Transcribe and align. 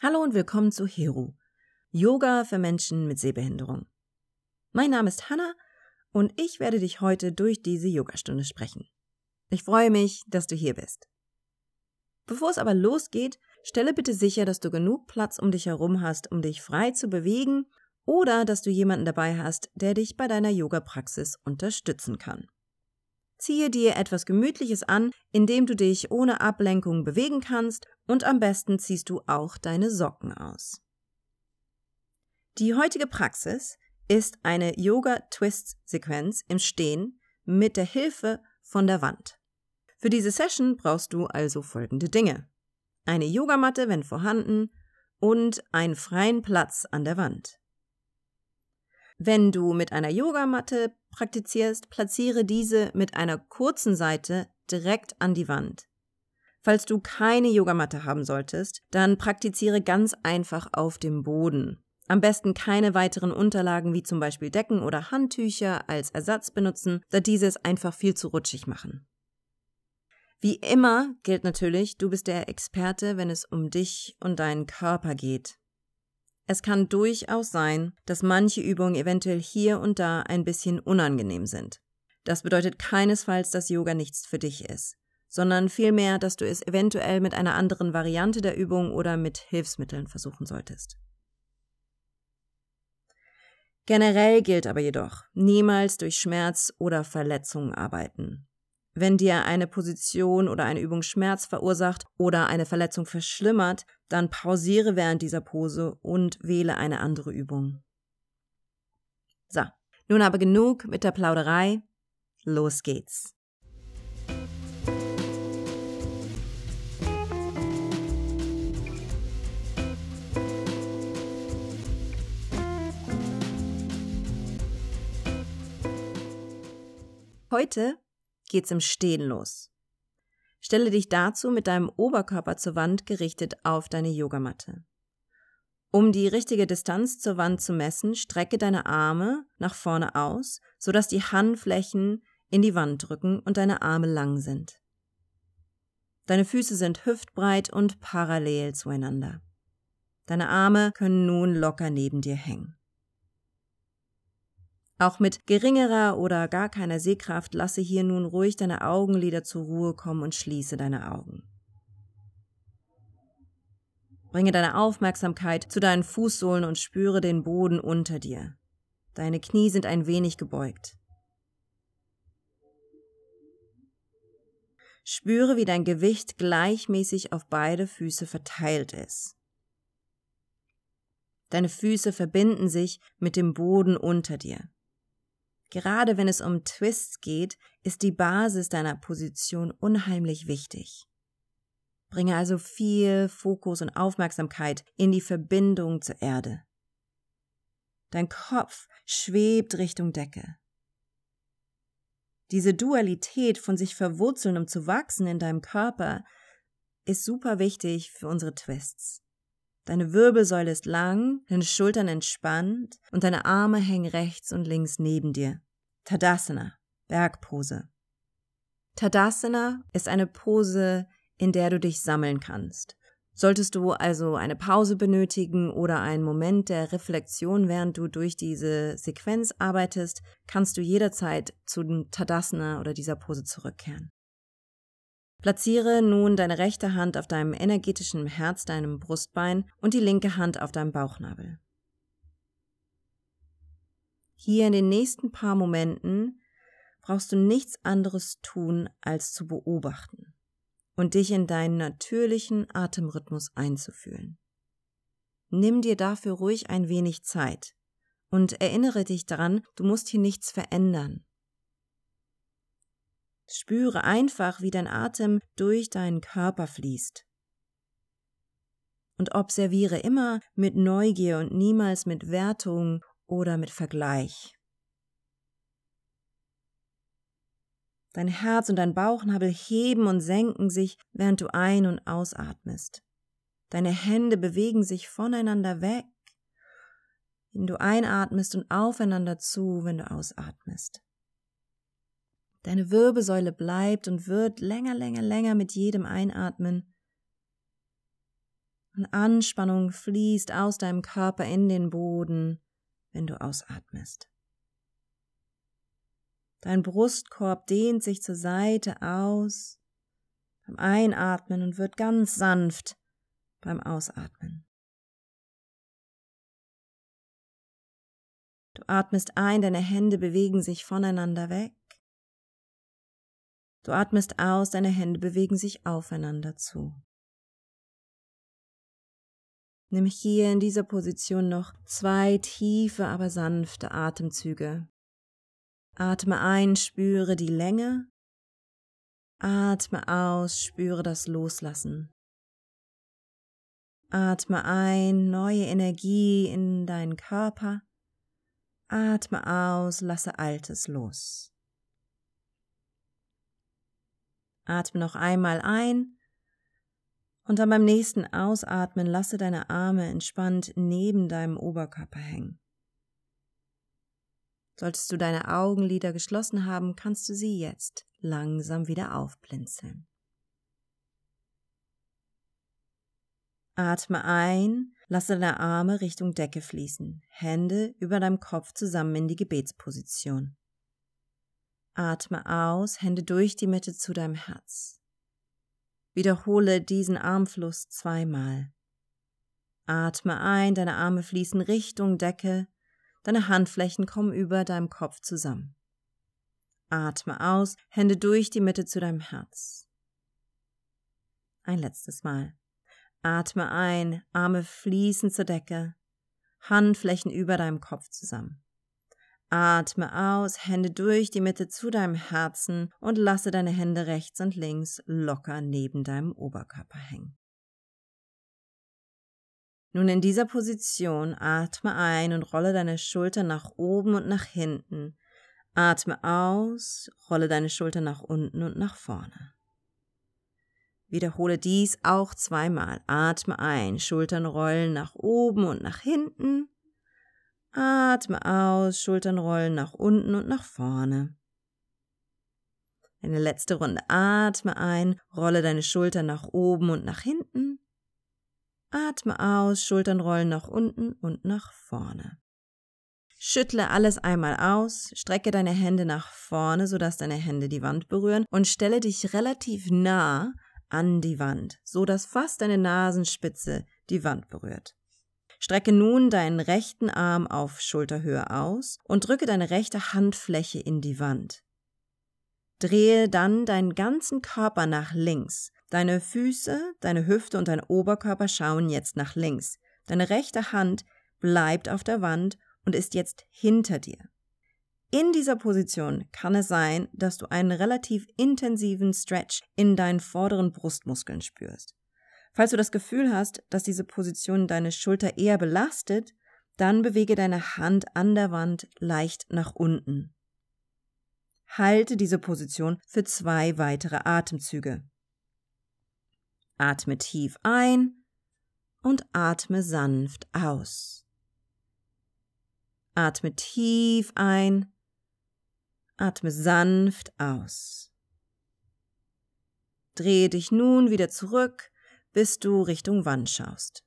Hallo 0.00 0.22
und 0.22 0.32
willkommen 0.32 0.70
zu 0.70 0.86
Heru, 0.86 1.32
Yoga 1.90 2.44
für 2.44 2.58
Menschen 2.58 3.08
mit 3.08 3.18
Sehbehinderung. 3.18 3.88
Mein 4.70 4.90
Name 4.90 5.08
ist 5.08 5.28
Hanna 5.28 5.54
und 6.12 6.40
ich 6.40 6.60
werde 6.60 6.78
dich 6.78 7.00
heute 7.00 7.32
durch 7.32 7.62
diese 7.62 7.88
Yogastunde 7.88 8.44
sprechen. 8.44 8.88
Ich 9.50 9.64
freue 9.64 9.90
mich, 9.90 10.22
dass 10.28 10.46
du 10.46 10.54
hier 10.54 10.74
bist. 10.74 11.08
Bevor 12.26 12.48
es 12.48 12.58
aber 12.58 12.74
losgeht, 12.74 13.40
stelle 13.64 13.92
bitte 13.92 14.14
sicher, 14.14 14.44
dass 14.44 14.60
du 14.60 14.70
genug 14.70 15.08
Platz 15.08 15.40
um 15.40 15.50
dich 15.50 15.66
herum 15.66 16.00
hast, 16.00 16.30
um 16.30 16.42
dich 16.42 16.62
frei 16.62 16.92
zu 16.92 17.08
bewegen 17.08 17.66
oder 18.04 18.44
dass 18.44 18.62
du 18.62 18.70
jemanden 18.70 19.04
dabei 19.04 19.36
hast, 19.36 19.68
der 19.74 19.94
dich 19.94 20.16
bei 20.16 20.28
deiner 20.28 20.50
Yoga-Praxis 20.50 21.40
unterstützen 21.42 22.18
kann. 22.18 22.46
Ziehe 23.38 23.70
dir 23.70 23.96
etwas 23.96 24.26
Gemütliches 24.26 24.82
an, 24.82 25.12
indem 25.32 25.66
du 25.66 25.76
dich 25.76 26.10
ohne 26.10 26.40
Ablenkung 26.40 27.04
bewegen 27.04 27.40
kannst 27.40 27.86
und 28.06 28.24
am 28.24 28.40
besten 28.40 28.78
ziehst 28.78 29.08
du 29.10 29.22
auch 29.26 29.58
deine 29.58 29.90
Socken 29.90 30.32
aus. 30.32 30.82
Die 32.58 32.74
heutige 32.74 33.06
Praxis 33.06 33.78
ist 34.08 34.38
eine 34.42 34.78
Yoga-Twist-Sequenz 34.78 36.42
im 36.48 36.58
Stehen 36.58 37.20
mit 37.44 37.76
der 37.76 37.84
Hilfe 37.84 38.42
von 38.62 38.86
der 38.86 39.00
Wand. 39.00 39.38
Für 39.96 40.10
diese 40.10 40.30
Session 40.30 40.76
brauchst 40.76 41.12
du 41.12 41.26
also 41.26 41.62
folgende 41.62 42.08
Dinge. 42.08 42.48
Eine 43.04 43.26
Yogamatte, 43.26 43.88
wenn 43.88 44.02
vorhanden, 44.02 44.70
und 45.20 45.62
einen 45.72 45.96
freien 45.96 46.42
Platz 46.42 46.86
an 46.90 47.04
der 47.04 47.16
Wand. 47.16 47.57
Wenn 49.18 49.50
du 49.50 49.72
mit 49.72 49.92
einer 49.92 50.10
Yogamatte 50.10 50.94
praktizierst, 51.10 51.90
platziere 51.90 52.44
diese 52.44 52.90
mit 52.94 53.14
einer 53.14 53.36
kurzen 53.36 53.96
Seite 53.96 54.46
direkt 54.70 55.20
an 55.20 55.34
die 55.34 55.48
Wand. 55.48 55.88
Falls 56.62 56.84
du 56.84 57.00
keine 57.00 57.48
Yogamatte 57.48 58.04
haben 58.04 58.24
solltest, 58.24 58.82
dann 58.90 59.18
praktiziere 59.18 59.80
ganz 59.80 60.14
einfach 60.22 60.68
auf 60.72 60.98
dem 60.98 61.24
Boden. 61.24 61.82
Am 62.06 62.20
besten 62.20 62.54
keine 62.54 62.94
weiteren 62.94 63.32
Unterlagen 63.32 63.92
wie 63.92 64.02
zum 64.02 64.20
Beispiel 64.20 64.50
Decken 64.50 64.82
oder 64.82 65.10
Handtücher 65.10 65.88
als 65.88 66.10
Ersatz 66.10 66.50
benutzen, 66.50 67.02
da 67.10 67.20
diese 67.20 67.46
es 67.46 67.56
einfach 67.56 67.94
viel 67.94 68.14
zu 68.14 68.28
rutschig 68.28 68.66
machen. 68.66 69.06
Wie 70.40 70.54
immer 70.54 71.14
gilt 71.24 71.42
natürlich, 71.42 71.98
du 71.98 72.10
bist 72.10 72.28
der 72.28 72.48
Experte, 72.48 73.16
wenn 73.16 73.28
es 73.28 73.44
um 73.44 73.70
dich 73.70 74.16
und 74.20 74.38
deinen 74.38 74.66
Körper 74.66 75.14
geht. 75.14 75.57
Es 76.50 76.62
kann 76.62 76.88
durchaus 76.88 77.50
sein, 77.50 77.92
dass 78.06 78.22
manche 78.22 78.62
Übungen 78.62 78.94
eventuell 78.94 79.38
hier 79.38 79.80
und 79.80 79.98
da 79.98 80.22
ein 80.22 80.46
bisschen 80.46 80.80
unangenehm 80.80 81.44
sind. 81.44 81.82
Das 82.24 82.42
bedeutet 82.42 82.78
keinesfalls, 82.78 83.50
dass 83.50 83.68
Yoga 83.68 83.92
nichts 83.92 84.24
für 84.24 84.38
dich 84.38 84.64
ist, 84.64 84.96
sondern 85.28 85.68
vielmehr, 85.68 86.18
dass 86.18 86.36
du 86.36 86.48
es 86.48 86.66
eventuell 86.66 87.20
mit 87.20 87.34
einer 87.34 87.54
anderen 87.54 87.92
Variante 87.92 88.40
der 88.40 88.56
Übung 88.56 88.92
oder 88.92 89.18
mit 89.18 89.36
Hilfsmitteln 89.36 90.06
versuchen 90.06 90.46
solltest. 90.46 90.96
Generell 93.84 94.40
gilt 94.40 94.66
aber 94.66 94.80
jedoch, 94.80 95.24
niemals 95.34 95.98
durch 95.98 96.16
Schmerz 96.16 96.72
oder 96.78 97.04
Verletzung 97.04 97.74
arbeiten. 97.74 98.47
Wenn 99.00 99.16
dir 99.16 99.44
eine 99.44 99.68
Position 99.68 100.48
oder 100.48 100.64
eine 100.64 100.80
Übung 100.80 101.02
Schmerz 101.02 101.46
verursacht 101.46 102.04
oder 102.16 102.48
eine 102.48 102.66
Verletzung 102.66 103.06
verschlimmert, 103.06 103.86
dann 104.08 104.28
pausiere 104.28 104.96
während 104.96 105.22
dieser 105.22 105.40
Pose 105.40 105.94
und 106.02 106.36
wähle 106.42 106.76
eine 106.76 106.98
andere 106.98 107.30
Übung. 107.30 107.80
So, 109.48 109.62
nun 110.08 110.20
aber 110.20 110.38
genug 110.38 110.88
mit 110.88 111.04
der 111.04 111.12
Plauderei. 111.12 111.80
Los 112.42 112.82
geht's. 112.82 113.36
Heute 127.52 127.96
geht's 128.48 128.70
im 128.70 128.80
Stehen 128.80 129.22
los. 129.22 129.70
Stelle 130.60 130.90
dich 130.90 131.08
dazu 131.08 131.50
mit 131.50 131.66
deinem 131.66 131.88
Oberkörper 131.88 132.56
zur 132.56 132.74
Wand 132.74 133.06
gerichtet 133.06 133.54
auf 133.64 133.88
deine 133.88 134.10
Yogamatte. 134.10 134.84
Um 135.90 136.12
die 136.12 136.28
richtige 136.28 136.66
Distanz 136.66 137.18
zur 137.18 137.36
Wand 137.36 137.62
zu 137.62 137.72
messen, 137.72 138.14
strecke 138.14 138.58
deine 138.58 138.86
Arme 138.86 139.46
nach 139.58 139.74
vorne 139.74 140.14
aus, 140.14 140.60
sodass 140.78 141.08
die 141.08 141.22
Handflächen 141.22 142.22
in 142.50 142.62
die 142.62 142.74
Wand 142.74 143.08
drücken 143.08 143.40
und 143.40 143.56
deine 143.56 143.82
Arme 143.82 144.06
lang 144.06 144.38
sind. 144.38 144.80
Deine 146.26 146.44
Füße 146.44 146.76
sind 146.76 147.06
hüftbreit 147.06 147.72
und 147.72 148.00
parallel 148.00 148.74
zueinander. 148.74 149.40
Deine 150.26 150.50
Arme 150.50 150.92
können 150.92 151.24
nun 151.24 151.54
locker 151.54 151.88
neben 151.88 152.20
dir 152.20 152.36
hängen. 152.36 152.77
Auch 155.00 155.20
mit 155.20 155.46
geringerer 155.46 156.18
oder 156.18 156.48
gar 156.48 156.68
keiner 156.68 156.98
Sehkraft 156.98 157.54
lasse 157.54 157.80
hier 157.80 158.02
nun 158.02 158.24
ruhig 158.24 158.56
deine 158.56 158.82
Augenlider 158.82 159.44
zur 159.44 159.62
Ruhe 159.64 159.94
kommen 159.94 160.22
und 160.24 160.34
schließe 160.34 160.76
deine 160.76 161.12
Augen. 161.12 161.44
Bringe 164.32 164.50
deine 164.50 164.76
Aufmerksamkeit 164.76 165.70
zu 165.70 165.78
deinen 165.78 166.02
Fußsohlen 166.02 166.64
und 166.64 166.78
spüre 166.78 167.20
den 167.20 167.44
Boden 167.44 167.78
unter 167.78 168.18
dir. 168.18 168.56
Deine 169.14 169.40
Knie 169.40 169.70
sind 169.70 169.86
ein 169.86 170.06
wenig 170.06 170.36
gebeugt. 170.36 170.96
Spüre, 175.04 175.56
wie 175.56 175.64
dein 175.64 175.84
Gewicht 175.84 176.36
gleichmäßig 176.36 177.32
auf 177.32 177.46
beide 177.46 177.86
Füße 177.86 178.26
verteilt 178.26 178.92
ist. 178.92 179.36
Deine 181.50 181.70
Füße 181.70 182.12
verbinden 182.12 182.68
sich 182.68 183.00
mit 183.18 183.36
dem 183.36 183.54
Boden 183.54 183.96
unter 183.96 184.36
dir. 184.36 184.68
Gerade 185.70 186.16
wenn 186.16 186.28
es 186.28 186.40
um 186.40 186.64
Twists 186.64 187.20
geht, 187.20 187.58
ist 187.82 188.02
die 188.02 188.12
Basis 188.12 188.68
deiner 188.68 188.96
Position 188.96 189.70
unheimlich 189.70 190.46
wichtig. 190.46 191.06
Bringe 192.10 192.36
also 192.36 192.56
viel 192.56 193.28
Fokus 193.28 193.82
und 193.82 193.90
Aufmerksamkeit 193.90 194.84
in 194.96 195.12
die 195.12 195.20
Verbindung 195.20 196.00
zur 196.00 196.20
Erde. 196.22 196.62
Dein 198.10 198.30
Kopf 198.30 198.88
schwebt 199.04 199.76
Richtung 199.76 200.12
Decke. 200.12 200.56
Diese 202.50 202.72
Dualität 202.72 203.58
von 203.58 203.76
sich 203.76 203.94
verwurzeln, 203.94 204.56
um 204.56 204.66
zu 204.66 204.86
wachsen 204.86 205.26
in 205.26 205.38
deinem 205.38 205.60
Körper, 205.60 206.24
ist 207.04 207.24
super 207.24 207.58
wichtig 207.58 208.10
für 208.10 208.28
unsere 208.28 208.54
Twists. 208.54 209.22
Deine 209.88 210.12
Wirbelsäule 210.12 210.70
ist 210.70 210.84
lang, 210.84 211.40
deine 211.48 211.64
Schultern 211.64 212.08
entspannt 212.08 212.98
und 213.10 213.24
deine 213.24 213.46
Arme 213.46 213.78
hängen 213.78 214.10
rechts 214.10 214.52
und 214.52 214.66
links 214.66 214.98
neben 214.98 215.32
dir. 215.32 215.62
Tadasana, 216.04 216.74
Bergpose. 217.08 217.88
Tadasana 218.96 219.82
ist 219.94 220.06
eine 220.06 220.26
Pose, 220.26 221.06
in 221.38 221.52
der 221.52 221.70
du 221.70 221.80
dich 221.80 222.02
sammeln 222.02 222.38
kannst. 222.38 222.98
Solltest 223.32 223.76
du 223.76 223.92
also 223.92 224.34
eine 224.34 224.56
Pause 224.56 224.94
benötigen 224.94 225.70
oder 225.70 226.00
einen 226.00 226.22
Moment 226.22 226.68
der 226.68 226.92
Reflexion, 226.92 227.66
während 227.66 227.96
du 227.96 228.08
durch 228.08 228.36
diese 228.36 228.98
Sequenz 228.98 229.54
arbeitest, 229.58 230.20
kannst 230.46 230.76
du 230.76 230.82
jederzeit 230.82 231.54
zu 231.64 231.82
dem 231.82 232.10
Tadasana 232.10 232.78
oder 232.78 232.92
dieser 232.92 233.16
Pose 233.16 233.42
zurückkehren. 233.42 234.10
Platziere 235.40 236.02
nun 236.02 236.36
deine 236.36 236.58
rechte 236.58 236.94
Hand 236.94 237.16
auf 237.16 237.28
deinem 237.28 237.52
energetischen 237.52 238.26
Herz, 238.26 238.64
deinem 238.64 238.98
Brustbein 238.98 239.64
und 239.80 239.94
die 239.94 240.00
linke 240.00 240.36
Hand 240.36 240.60
auf 240.60 240.72
deinem 240.72 240.90
Bauchnabel. 240.90 241.60
Hier 244.34 244.66
in 244.66 244.72
den 244.72 244.88
nächsten 244.88 245.30
paar 245.30 245.54
Momenten 245.54 246.40
brauchst 247.02 247.32
du 247.32 247.36
nichts 247.36 247.78
anderes 247.84 248.40
tun, 248.42 248.88
als 249.00 249.32
zu 249.32 249.46
beobachten 249.46 250.34
und 250.96 251.14
dich 251.14 251.30
in 251.30 251.46
deinen 251.46 251.76
natürlichen 251.76 252.66
Atemrhythmus 252.74 253.50
einzufühlen. 253.54 254.38
Nimm 255.50 255.80
dir 255.80 255.96
dafür 255.96 256.32
ruhig 256.32 256.68
ein 256.68 256.88
wenig 256.88 257.22
Zeit 257.22 257.74
und 258.30 258.60
erinnere 258.60 259.04
dich 259.04 259.24
daran, 259.24 259.62
du 259.76 259.84
musst 259.84 260.08
hier 260.08 260.20
nichts 260.20 260.50
verändern. 260.50 261.24
Spüre 263.50 264.04
einfach, 264.04 264.60
wie 264.60 264.70
dein 264.70 264.86
Atem 264.86 265.40
durch 265.56 265.90
deinen 265.90 266.20
Körper 266.20 266.66
fließt. 266.66 267.24
Und 269.18 269.34
observiere 269.34 269.98
immer 269.98 270.40
mit 270.54 270.76
Neugier 270.76 271.38
und 271.38 271.52
niemals 271.52 272.06
mit 272.06 272.30
Wertung 272.30 273.04
oder 273.26 273.56
mit 273.56 273.70
Vergleich. 273.70 274.54
Dein 278.12 278.28
Herz 278.28 278.68
und 278.68 278.76
dein 278.76 278.94
Bauchnabel 278.94 279.50
heben 279.50 280.06
und 280.06 280.20
senken 280.20 280.70
sich, 280.70 280.98
während 281.12 281.40
du 281.40 281.52
ein- 281.52 281.86
und 281.86 282.06
ausatmest. 282.06 283.02
Deine 283.70 283.90
Hände 283.90 284.36
bewegen 284.36 284.82
sich 284.82 285.08
voneinander 285.08 285.80
weg, 285.80 286.06
wenn 287.52 287.66
du 287.66 287.80
einatmest 287.80 288.54
und 288.54 288.70
aufeinander 288.70 289.38
zu, 289.38 289.84
wenn 289.84 289.98
du 289.98 290.10
ausatmest. 290.10 291.02
Deine 292.62 292.90
Wirbelsäule 292.90 293.52
bleibt 293.52 294.08
und 294.08 294.26
wird 294.26 294.60
länger, 294.60 294.94
länger, 294.94 295.22
länger 295.22 295.54
mit 295.54 295.72
jedem 295.72 296.04
Einatmen 296.04 296.92
Und 298.96 299.06
Anspannung 299.12 299.92
fließt 299.92 300.52
aus 300.52 300.78
deinem 300.78 301.02
Körper 301.02 301.44
in 301.44 301.68
den 301.68 301.90
Boden, 301.90 302.60
wenn 303.12 303.26
du 303.26 303.40
ausatmest. 303.40 304.28
Dein 306.60 306.82
Brustkorb 306.82 307.66
dehnt 307.68 308.02
sich 308.02 308.22
zur 308.22 308.34
Seite 308.34 309.00
aus 309.00 309.78
beim 310.66 310.76
Einatmen 310.76 311.62
und 311.62 311.78
wird 311.78 311.96
ganz 311.96 312.34
sanft 312.34 312.98
beim 313.60 313.80
Ausatmen. 313.80 314.66
Du 318.74 318.82
atmest 318.86 319.36
ein, 319.36 319.62
deine 319.62 319.78
Hände 319.78 320.18
bewegen 320.18 320.62
sich 320.62 320.84
voneinander 320.84 321.48
weg. 321.48 321.72
Du 323.84 323.92
atmest 323.92 324.38
aus, 324.38 324.70
deine 324.70 324.88
Hände 324.88 325.20
bewegen 325.20 325.56
sich 325.56 325.86
aufeinander 325.86 326.56
zu. 326.56 326.94
Nimm 329.90 330.04
hier 330.04 330.52
in 330.52 330.60
dieser 330.60 330.82
Position 330.82 331.48
noch 331.48 331.72
zwei 331.86 332.38
tiefe, 332.38 333.06
aber 333.06 333.30
sanfte 333.30 333.90
Atemzüge. 333.90 334.86
Atme 335.94 336.40
ein, 336.40 336.76
spüre 336.76 337.36
die 337.36 337.48
Länge. 337.48 338.10
Atme 339.40 340.06
aus, 340.06 340.62
spüre 340.62 341.02
das 341.02 341.26
Loslassen. 341.26 342.12
Atme 344.10 344.64
ein, 344.64 345.30
neue 345.30 345.64
Energie 345.64 346.48
in 346.48 346.86
deinen 346.86 347.16
Körper. 347.16 347.82
Atme 348.88 349.46
aus, 349.46 350.00
lasse 350.00 350.38
Altes 350.38 350.86
los. 350.88 351.52
Atme 354.68 355.00
noch 355.00 355.14
einmal 355.14 355.60
ein 355.60 356.18
und 357.48 357.58
dann 357.58 357.70
beim 357.70 357.84
nächsten 357.84 358.26
Ausatmen 358.26 359.06
lasse 359.06 359.38
deine 359.38 359.70
Arme 359.70 360.06
entspannt 360.06 360.72
neben 360.76 361.28
deinem 361.28 361.56
Oberkörper 361.56 362.20
hängen. 362.20 362.60
Solltest 364.78 365.10
du 365.10 365.16
deine 365.16 365.48
Augenlider 365.48 366.12
geschlossen 366.12 366.66
haben, 366.66 366.94
kannst 366.94 367.28
du 367.28 367.34
sie 367.34 367.58
jetzt 367.58 368.06
langsam 368.20 368.86
wieder 368.86 369.14
aufblinzeln. 369.14 370.06
Atme 373.76 374.24
ein, 374.24 374.92
lasse 375.06 375.38
deine 375.38 375.58
Arme 375.58 376.02
Richtung 376.02 376.34
Decke 376.34 376.60
fließen, 376.60 377.22
Hände 377.28 377.94
über 377.98 378.20
deinem 378.20 378.40
Kopf 378.40 378.74
zusammen 378.74 379.14
in 379.16 379.28
die 379.28 379.36
Gebetsposition. 379.36 380.57
Atme 381.98 382.46
aus, 382.46 383.02
Hände 383.02 383.24
durch 383.24 383.56
die 383.56 383.66
Mitte 383.66 383.92
zu 383.92 384.12
deinem 384.12 384.36
Herz. 384.36 385.00
Wiederhole 386.14 386.80
diesen 386.80 387.16
Armfluss 387.16 387.88
zweimal. 387.88 388.72
Atme 389.86 390.38
ein, 390.40 390.76
deine 390.76 390.94
Arme 390.94 391.24
fließen 391.24 391.60
Richtung 391.60 392.16
Decke, 392.16 392.68
deine 393.24 393.48
Handflächen 393.48 394.06
kommen 394.06 394.32
über 394.32 394.64
deinem 394.64 394.90
Kopf 394.90 395.20
zusammen. 395.20 395.74
Atme 396.88 397.40
aus, 397.40 397.74
Hände 397.88 398.16
durch 398.16 398.48
die 398.50 398.60
Mitte 398.60 398.84
zu 398.84 399.00
deinem 399.00 399.20
Herz. 399.20 399.88
Ein 401.64 401.80
letztes 401.80 402.22
Mal. 402.22 402.56
Atme 403.22 403.72
ein, 403.72 404.22
Arme 404.32 404.62
fließen 404.62 405.32
zur 405.32 405.46
Decke, 405.46 405.96
Handflächen 406.60 407.32
über 407.32 407.56
deinem 407.56 407.80
Kopf 407.80 408.08
zusammen. 408.08 408.62
Atme 409.50 410.14
aus, 410.14 410.66
Hände 410.66 410.90
durch 410.90 411.30
die 411.30 411.40
Mitte 411.40 411.68
zu 411.68 411.90
deinem 411.90 412.14
Herzen 412.14 412.92
und 413.00 413.16
lasse 413.16 413.50
deine 413.50 413.70
Hände 413.70 414.06
rechts 414.06 414.40
und 414.40 414.56
links 414.56 415.02
locker 415.06 415.60
neben 415.60 416.04
deinem 416.04 416.32
Oberkörper 416.32 416.98
hängen. 416.98 417.38
Nun 419.92 420.08
in 420.08 420.20
dieser 420.20 420.44
Position 420.44 421.34
atme 421.34 421.94
ein 421.94 422.34
und 422.34 422.52
rolle 422.52 422.72
deine 422.72 422.98
Schultern 422.98 423.46
nach 423.46 423.70
oben 423.76 424.14
und 424.14 424.28
nach 424.28 424.44
hinten. 424.44 425.16
Atme 425.74 426.22
aus, 426.22 427.10
rolle 427.30 427.48
deine 427.48 427.70
Schultern 427.70 428.04
nach 428.04 428.20
unten 428.20 428.62
und 428.62 428.76
nach 428.76 428.96
vorne. 428.96 429.54
Wiederhole 431.08 431.56
dies 431.56 431.98
auch 432.02 432.34
zweimal. 432.34 433.00
Atme 433.06 433.58
ein, 433.58 433.98
Schultern 433.98 434.44
rollen 434.44 434.92
nach 434.92 435.14
oben 435.14 435.64
und 435.64 435.82
nach 435.82 436.00
hinten. 436.00 436.68
Atme 437.78 438.44
aus, 438.44 439.00
Schultern 439.00 439.38
rollen 439.38 439.76
nach 439.76 439.94
unten 439.94 440.34
und 440.34 440.48
nach 440.48 440.64
vorne. 440.64 441.36
Eine 443.22 443.38
letzte 443.38 443.76
Runde. 443.76 444.00
Atme 444.08 444.76
ein, 444.76 445.20
rolle 445.36 445.62
deine 445.62 445.84
Schultern 445.84 446.26
nach 446.26 446.48
oben 446.50 446.90
und 446.90 447.04
nach 447.04 447.20
hinten. 447.20 447.78
Atme 448.90 449.38
aus, 449.38 449.84
Schultern 449.84 450.18
rollen 450.18 450.48
nach 450.48 450.66
unten 450.66 451.12
und 451.12 451.44
nach 451.44 451.72
vorne. 451.72 452.38
Schüttle 453.38 453.90
alles 453.90 454.18
einmal 454.18 454.56
aus, 454.56 455.12
strecke 455.14 455.52
deine 455.52 455.70
Hände 455.70 456.04
nach 456.04 456.32
vorne, 456.32 456.88
sodass 456.88 457.16
deine 457.16 457.36
Hände 457.36 457.68
die 457.68 457.82
Wand 457.82 458.08
berühren 458.08 458.44
und 458.50 458.66
stelle 458.66 458.98
dich 458.98 459.32
relativ 459.32 459.88
nah 459.92 460.52
an 460.88 461.20
die 461.20 461.38
Wand, 461.38 461.78
so 461.84 462.04
dass 462.04 462.26
fast 462.26 462.60
deine 462.60 462.78
Nasenspitze 462.78 463.86
die 464.10 464.24
Wand 464.24 464.48
berührt. 464.48 464.97
Strecke 465.58 465.92
nun 465.92 466.30
deinen 466.30 466.60
rechten 466.60 467.10
Arm 467.10 467.46
auf 467.46 467.80
Schulterhöhe 467.80 468.50
aus 468.50 468.98
und 469.04 469.26
drücke 469.26 469.46
deine 469.46 469.70
rechte 469.70 470.12
Handfläche 470.12 470.78
in 470.78 471.00
die 471.00 471.18
Wand. 471.18 471.62
Drehe 472.78 473.28
dann 473.28 473.66
deinen 473.66 473.96
ganzen 473.96 474.40
Körper 474.40 474.86
nach 474.86 475.12
links. 475.12 475.72
Deine 475.90 476.20
Füße, 476.20 476.80
deine 477.00 477.26
Hüfte 477.26 477.58
und 477.58 477.66
dein 477.66 477.80
Oberkörper 477.80 478.46
schauen 478.46 478.88
jetzt 478.88 479.16
nach 479.16 479.34
links. 479.34 479.78
Deine 480.06 480.30
rechte 480.30 480.70
Hand 480.72 481.04
bleibt 481.40 481.88
auf 481.88 482.04
der 482.04 482.20
Wand 482.20 482.56
und 482.84 482.94
ist 482.94 483.14
jetzt 483.14 483.44
hinter 483.50 483.98
dir. 483.98 484.18
In 485.10 485.32
dieser 485.32 485.56
Position 485.56 486.26
kann 486.32 486.54
es 486.54 486.68
sein, 486.68 487.08
dass 487.12 487.38
du 487.38 487.50
einen 487.50 487.72
relativ 487.72 488.26
intensiven 488.36 489.14
Stretch 489.14 489.62
in 489.74 489.96
deinen 489.96 490.20
vorderen 490.20 490.70
Brustmuskeln 490.70 491.40
spürst. 491.40 491.94
Falls 492.52 492.70
du 492.70 492.76
das 492.76 492.90
Gefühl 492.90 493.32
hast, 493.32 493.62
dass 493.70 493.82
diese 493.82 494.04
Position 494.04 494.66
deine 494.66 494.92
Schulter 494.92 495.38
eher 495.38 495.58
belastet, 495.58 496.34
dann 496.76 497.02
bewege 497.02 497.34
deine 497.34 497.76
Hand 497.76 498.16
an 498.16 498.34
der 498.34 498.50
Wand 498.50 498.88
leicht 498.98 499.46
nach 499.52 499.74
unten. 499.74 500.34
Halte 501.66 502.16
diese 502.16 502.38
Position 502.38 502.98
für 503.06 503.24
zwei 503.24 503.76
weitere 503.78 504.20
Atemzüge. 504.24 505.02
Atme 506.78 507.18
tief 507.18 507.56
ein 507.62 508.24
und 509.02 509.26
atme 509.32 509.82
sanft 509.82 510.48
aus. 510.54 511.26
Atme 513.14 513.54
tief 513.54 514.32
ein 514.34 514.92
Atme 516.20 516.50
sanft 516.50 517.32
aus. 517.38 518.10
Drehe 520.16 520.48
dich 520.48 520.72
nun 520.72 521.10
wieder 521.10 521.28
zurück, 521.28 521.92
bis 522.32 522.58
du 522.58 522.82
Richtung 522.82 523.24
Wand 523.24 523.50
schaust. 523.50 524.04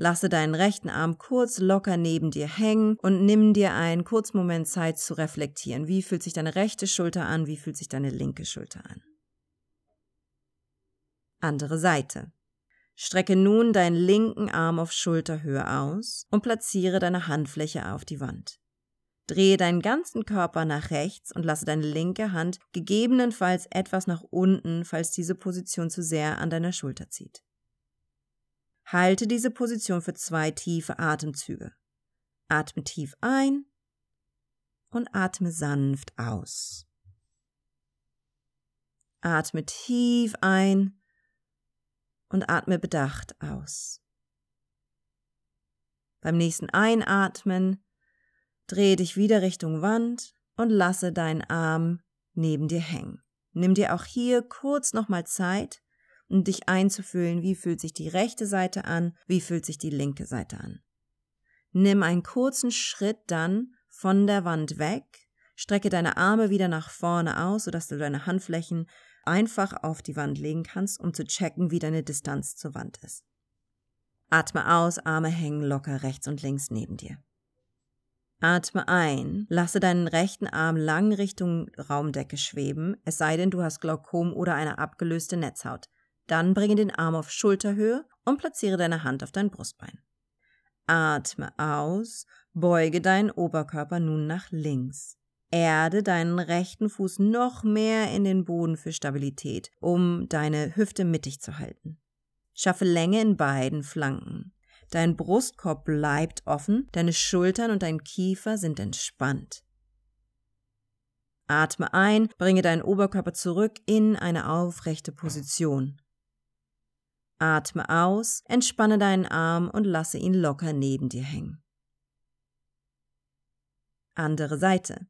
Lasse 0.00 0.28
deinen 0.28 0.54
rechten 0.54 0.88
Arm 0.88 1.18
kurz 1.18 1.58
locker 1.58 1.96
neben 1.96 2.30
dir 2.30 2.46
hängen 2.46 2.96
und 3.02 3.26
nimm 3.26 3.52
dir 3.52 3.74
einen 3.74 4.04
kurzen 4.04 4.36
Moment 4.36 4.68
Zeit 4.68 4.98
zu 4.98 5.14
reflektieren. 5.14 5.88
Wie 5.88 6.02
fühlt 6.02 6.22
sich 6.22 6.32
deine 6.32 6.54
rechte 6.54 6.86
Schulter 6.86 7.26
an? 7.26 7.48
Wie 7.48 7.56
fühlt 7.56 7.76
sich 7.76 7.88
deine 7.88 8.10
linke 8.10 8.44
Schulter 8.44 8.80
an? 8.88 9.02
Andere 11.40 11.78
Seite. 11.78 12.30
Strecke 12.94 13.34
nun 13.34 13.72
deinen 13.72 13.96
linken 13.96 14.50
Arm 14.50 14.78
auf 14.78 14.92
Schulterhöhe 14.92 15.68
aus 15.68 16.26
und 16.30 16.42
platziere 16.42 17.00
deine 17.00 17.26
Handfläche 17.26 17.92
auf 17.92 18.04
die 18.04 18.20
Wand. 18.20 18.60
Drehe 19.28 19.58
deinen 19.58 19.82
ganzen 19.82 20.24
Körper 20.24 20.64
nach 20.64 20.90
rechts 20.90 21.32
und 21.32 21.44
lasse 21.44 21.66
deine 21.66 21.86
linke 21.86 22.32
Hand 22.32 22.58
gegebenenfalls 22.72 23.66
etwas 23.70 24.06
nach 24.06 24.22
unten, 24.22 24.86
falls 24.86 25.10
diese 25.10 25.34
Position 25.34 25.90
zu 25.90 26.02
sehr 26.02 26.38
an 26.38 26.48
deiner 26.48 26.72
Schulter 26.72 27.10
zieht. 27.10 27.44
Halte 28.86 29.26
diese 29.26 29.50
Position 29.50 30.00
für 30.00 30.14
zwei 30.14 30.50
tiefe 30.50 30.98
Atemzüge. 30.98 31.74
Atme 32.48 32.82
tief 32.84 33.14
ein 33.20 33.66
und 34.88 35.14
atme 35.14 35.52
sanft 35.52 36.18
aus. 36.18 36.86
Atme 39.20 39.66
tief 39.66 40.34
ein 40.40 40.98
und 42.30 42.48
atme 42.48 42.78
bedacht 42.78 43.38
aus. 43.42 44.00
Beim 46.22 46.38
nächsten 46.38 46.70
Einatmen 46.70 47.84
Drehe 48.68 48.96
dich 48.96 49.16
wieder 49.16 49.42
Richtung 49.42 49.82
Wand 49.82 50.34
und 50.56 50.68
lasse 50.68 51.10
deinen 51.10 51.42
Arm 51.42 52.00
neben 52.34 52.68
dir 52.68 52.80
hängen. 52.80 53.22
Nimm 53.52 53.74
dir 53.74 53.94
auch 53.94 54.04
hier 54.04 54.42
kurz 54.42 54.92
nochmal 54.92 55.26
Zeit, 55.26 55.82
um 56.28 56.44
dich 56.44 56.68
einzufühlen, 56.68 57.42
wie 57.42 57.54
fühlt 57.54 57.80
sich 57.80 57.94
die 57.94 58.08
rechte 58.08 58.46
Seite 58.46 58.84
an, 58.84 59.16
wie 59.26 59.40
fühlt 59.40 59.64
sich 59.64 59.78
die 59.78 59.90
linke 59.90 60.26
Seite 60.26 60.60
an. 60.60 60.80
Nimm 61.72 62.02
einen 62.02 62.22
kurzen 62.22 62.70
Schritt 62.70 63.18
dann 63.26 63.74
von 63.88 64.26
der 64.26 64.44
Wand 64.44 64.78
weg, 64.78 65.28
strecke 65.56 65.88
deine 65.88 66.18
Arme 66.18 66.50
wieder 66.50 66.68
nach 66.68 66.90
vorne 66.90 67.42
aus, 67.42 67.64
sodass 67.64 67.88
du 67.88 67.96
deine 67.96 68.26
Handflächen 68.26 68.86
einfach 69.24 69.82
auf 69.82 70.02
die 70.02 70.16
Wand 70.16 70.38
legen 70.38 70.62
kannst, 70.62 71.00
um 71.00 71.14
zu 71.14 71.24
checken, 71.24 71.70
wie 71.70 71.78
deine 71.78 72.02
Distanz 72.02 72.54
zur 72.54 72.74
Wand 72.74 72.98
ist. 72.98 73.24
Atme 74.30 74.74
aus, 74.74 74.98
Arme 74.98 75.28
hängen 75.28 75.62
locker 75.62 76.02
rechts 76.02 76.28
und 76.28 76.42
links 76.42 76.70
neben 76.70 76.98
dir. 76.98 77.18
Atme 78.40 78.86
ein, 78.86 79.46
lasse 79.48 79.80
deinen 79.80 80.06
rechten 80.06 80.46
Arm 80.46 80.76
lang 80.76 81.12
Richtung 81.12 81.70
Raumdecke 81.76 82.36
schweben, 82.36 82.96
es 83.04 83.18
sei 83.18 83.36
denn, 83.36 83.50
du 83.50 83.62
hast 83.62 83.80
Glaukom 83.80 84.32
oder 84.32 84.54
eine 84.54 84.78
abgelöste 84.78 85.36
Netzhaut. 85.36 85.86
Dann 86.28 86.54
bringe 86.54 86.76
den 86.76 86.94
Arm 86.94 87.16
auf 87.16 87.30
Schulterhöhe 87.32 88.04
und 88.24 88.38
platziere 88.38 88.76
deine 88.76 89.02
Hand 89.02 89.24
auf 89.24 89.32
dein 89.32 89.50
Brustbein. 89.50 89.98
Atme 90.86 91.52
aus, 91.58 92.26
beuge 92.54 93.00
deinen 93.00 93.30
Oberkörper 93.30 93.98
nun 93.98 94.26
nach 94.26 94.50
links. 94.50 95.16
Erde 95.50 96.02
deinen 96.02 96.38
rechten 96.38 96.90
Fuß 96.90 97.18
noch 97.20 97.64
mehr 97.64 98.12
in 98.12 98.22
den 98.22 98.44
Boden 98.44 98.76
für 98.76 98.92
Stabilität, 98.92 99.70
um 99.80 100.28
deine 100.28 100.76
Hüfte 100.76 101.04
mittig 101.04 101.40
zu 101.40 101.58
halten. 101.58 101.98
Schaffe 102.54 102.84
Länge 102.84 103.20
in 103.20 103.36
beiden 103.36 103.82
Flanken. 103.82 104.52
Dein 104.90 105.16
Brustkorb 105.16 105.84
bleibt 105.84 106.46
offen, 106.46 106.88
deine 106.92 107.12
Schultern 107.12 107.70
und 107.70 107.82
dein 107.82 108.02
Kiefer 108.04 108.56
sind 108.56 108.80
entspannt. 108.80 109.64
Atme 111.46 111.92
ein, 111.94 112.28
bringe 112.38 112.62
deinen 112.62 112.82
Oberkörper 112.82 113.32
zurück 113.32 113.78
in 113.86 114.16
eine 114.16 114.50
aufrechte 114.50 115.12
Position. 115.12 116.00
Atme 117.38 117.88
aus, 117.88 118.42
entspanne 118.46 118.98
deinen 118.98 119.26
Arm 119.26 119.70
und 119.70 119.84
lasse 119.84 120.18
ihn 120.18 120.34
locker 120.34 120.72
neben 120.72 121.08
dir 121.08 121.22
hängen. 121.22 121.62
Andere 124.14 124.58
Seite. 124.58 125.06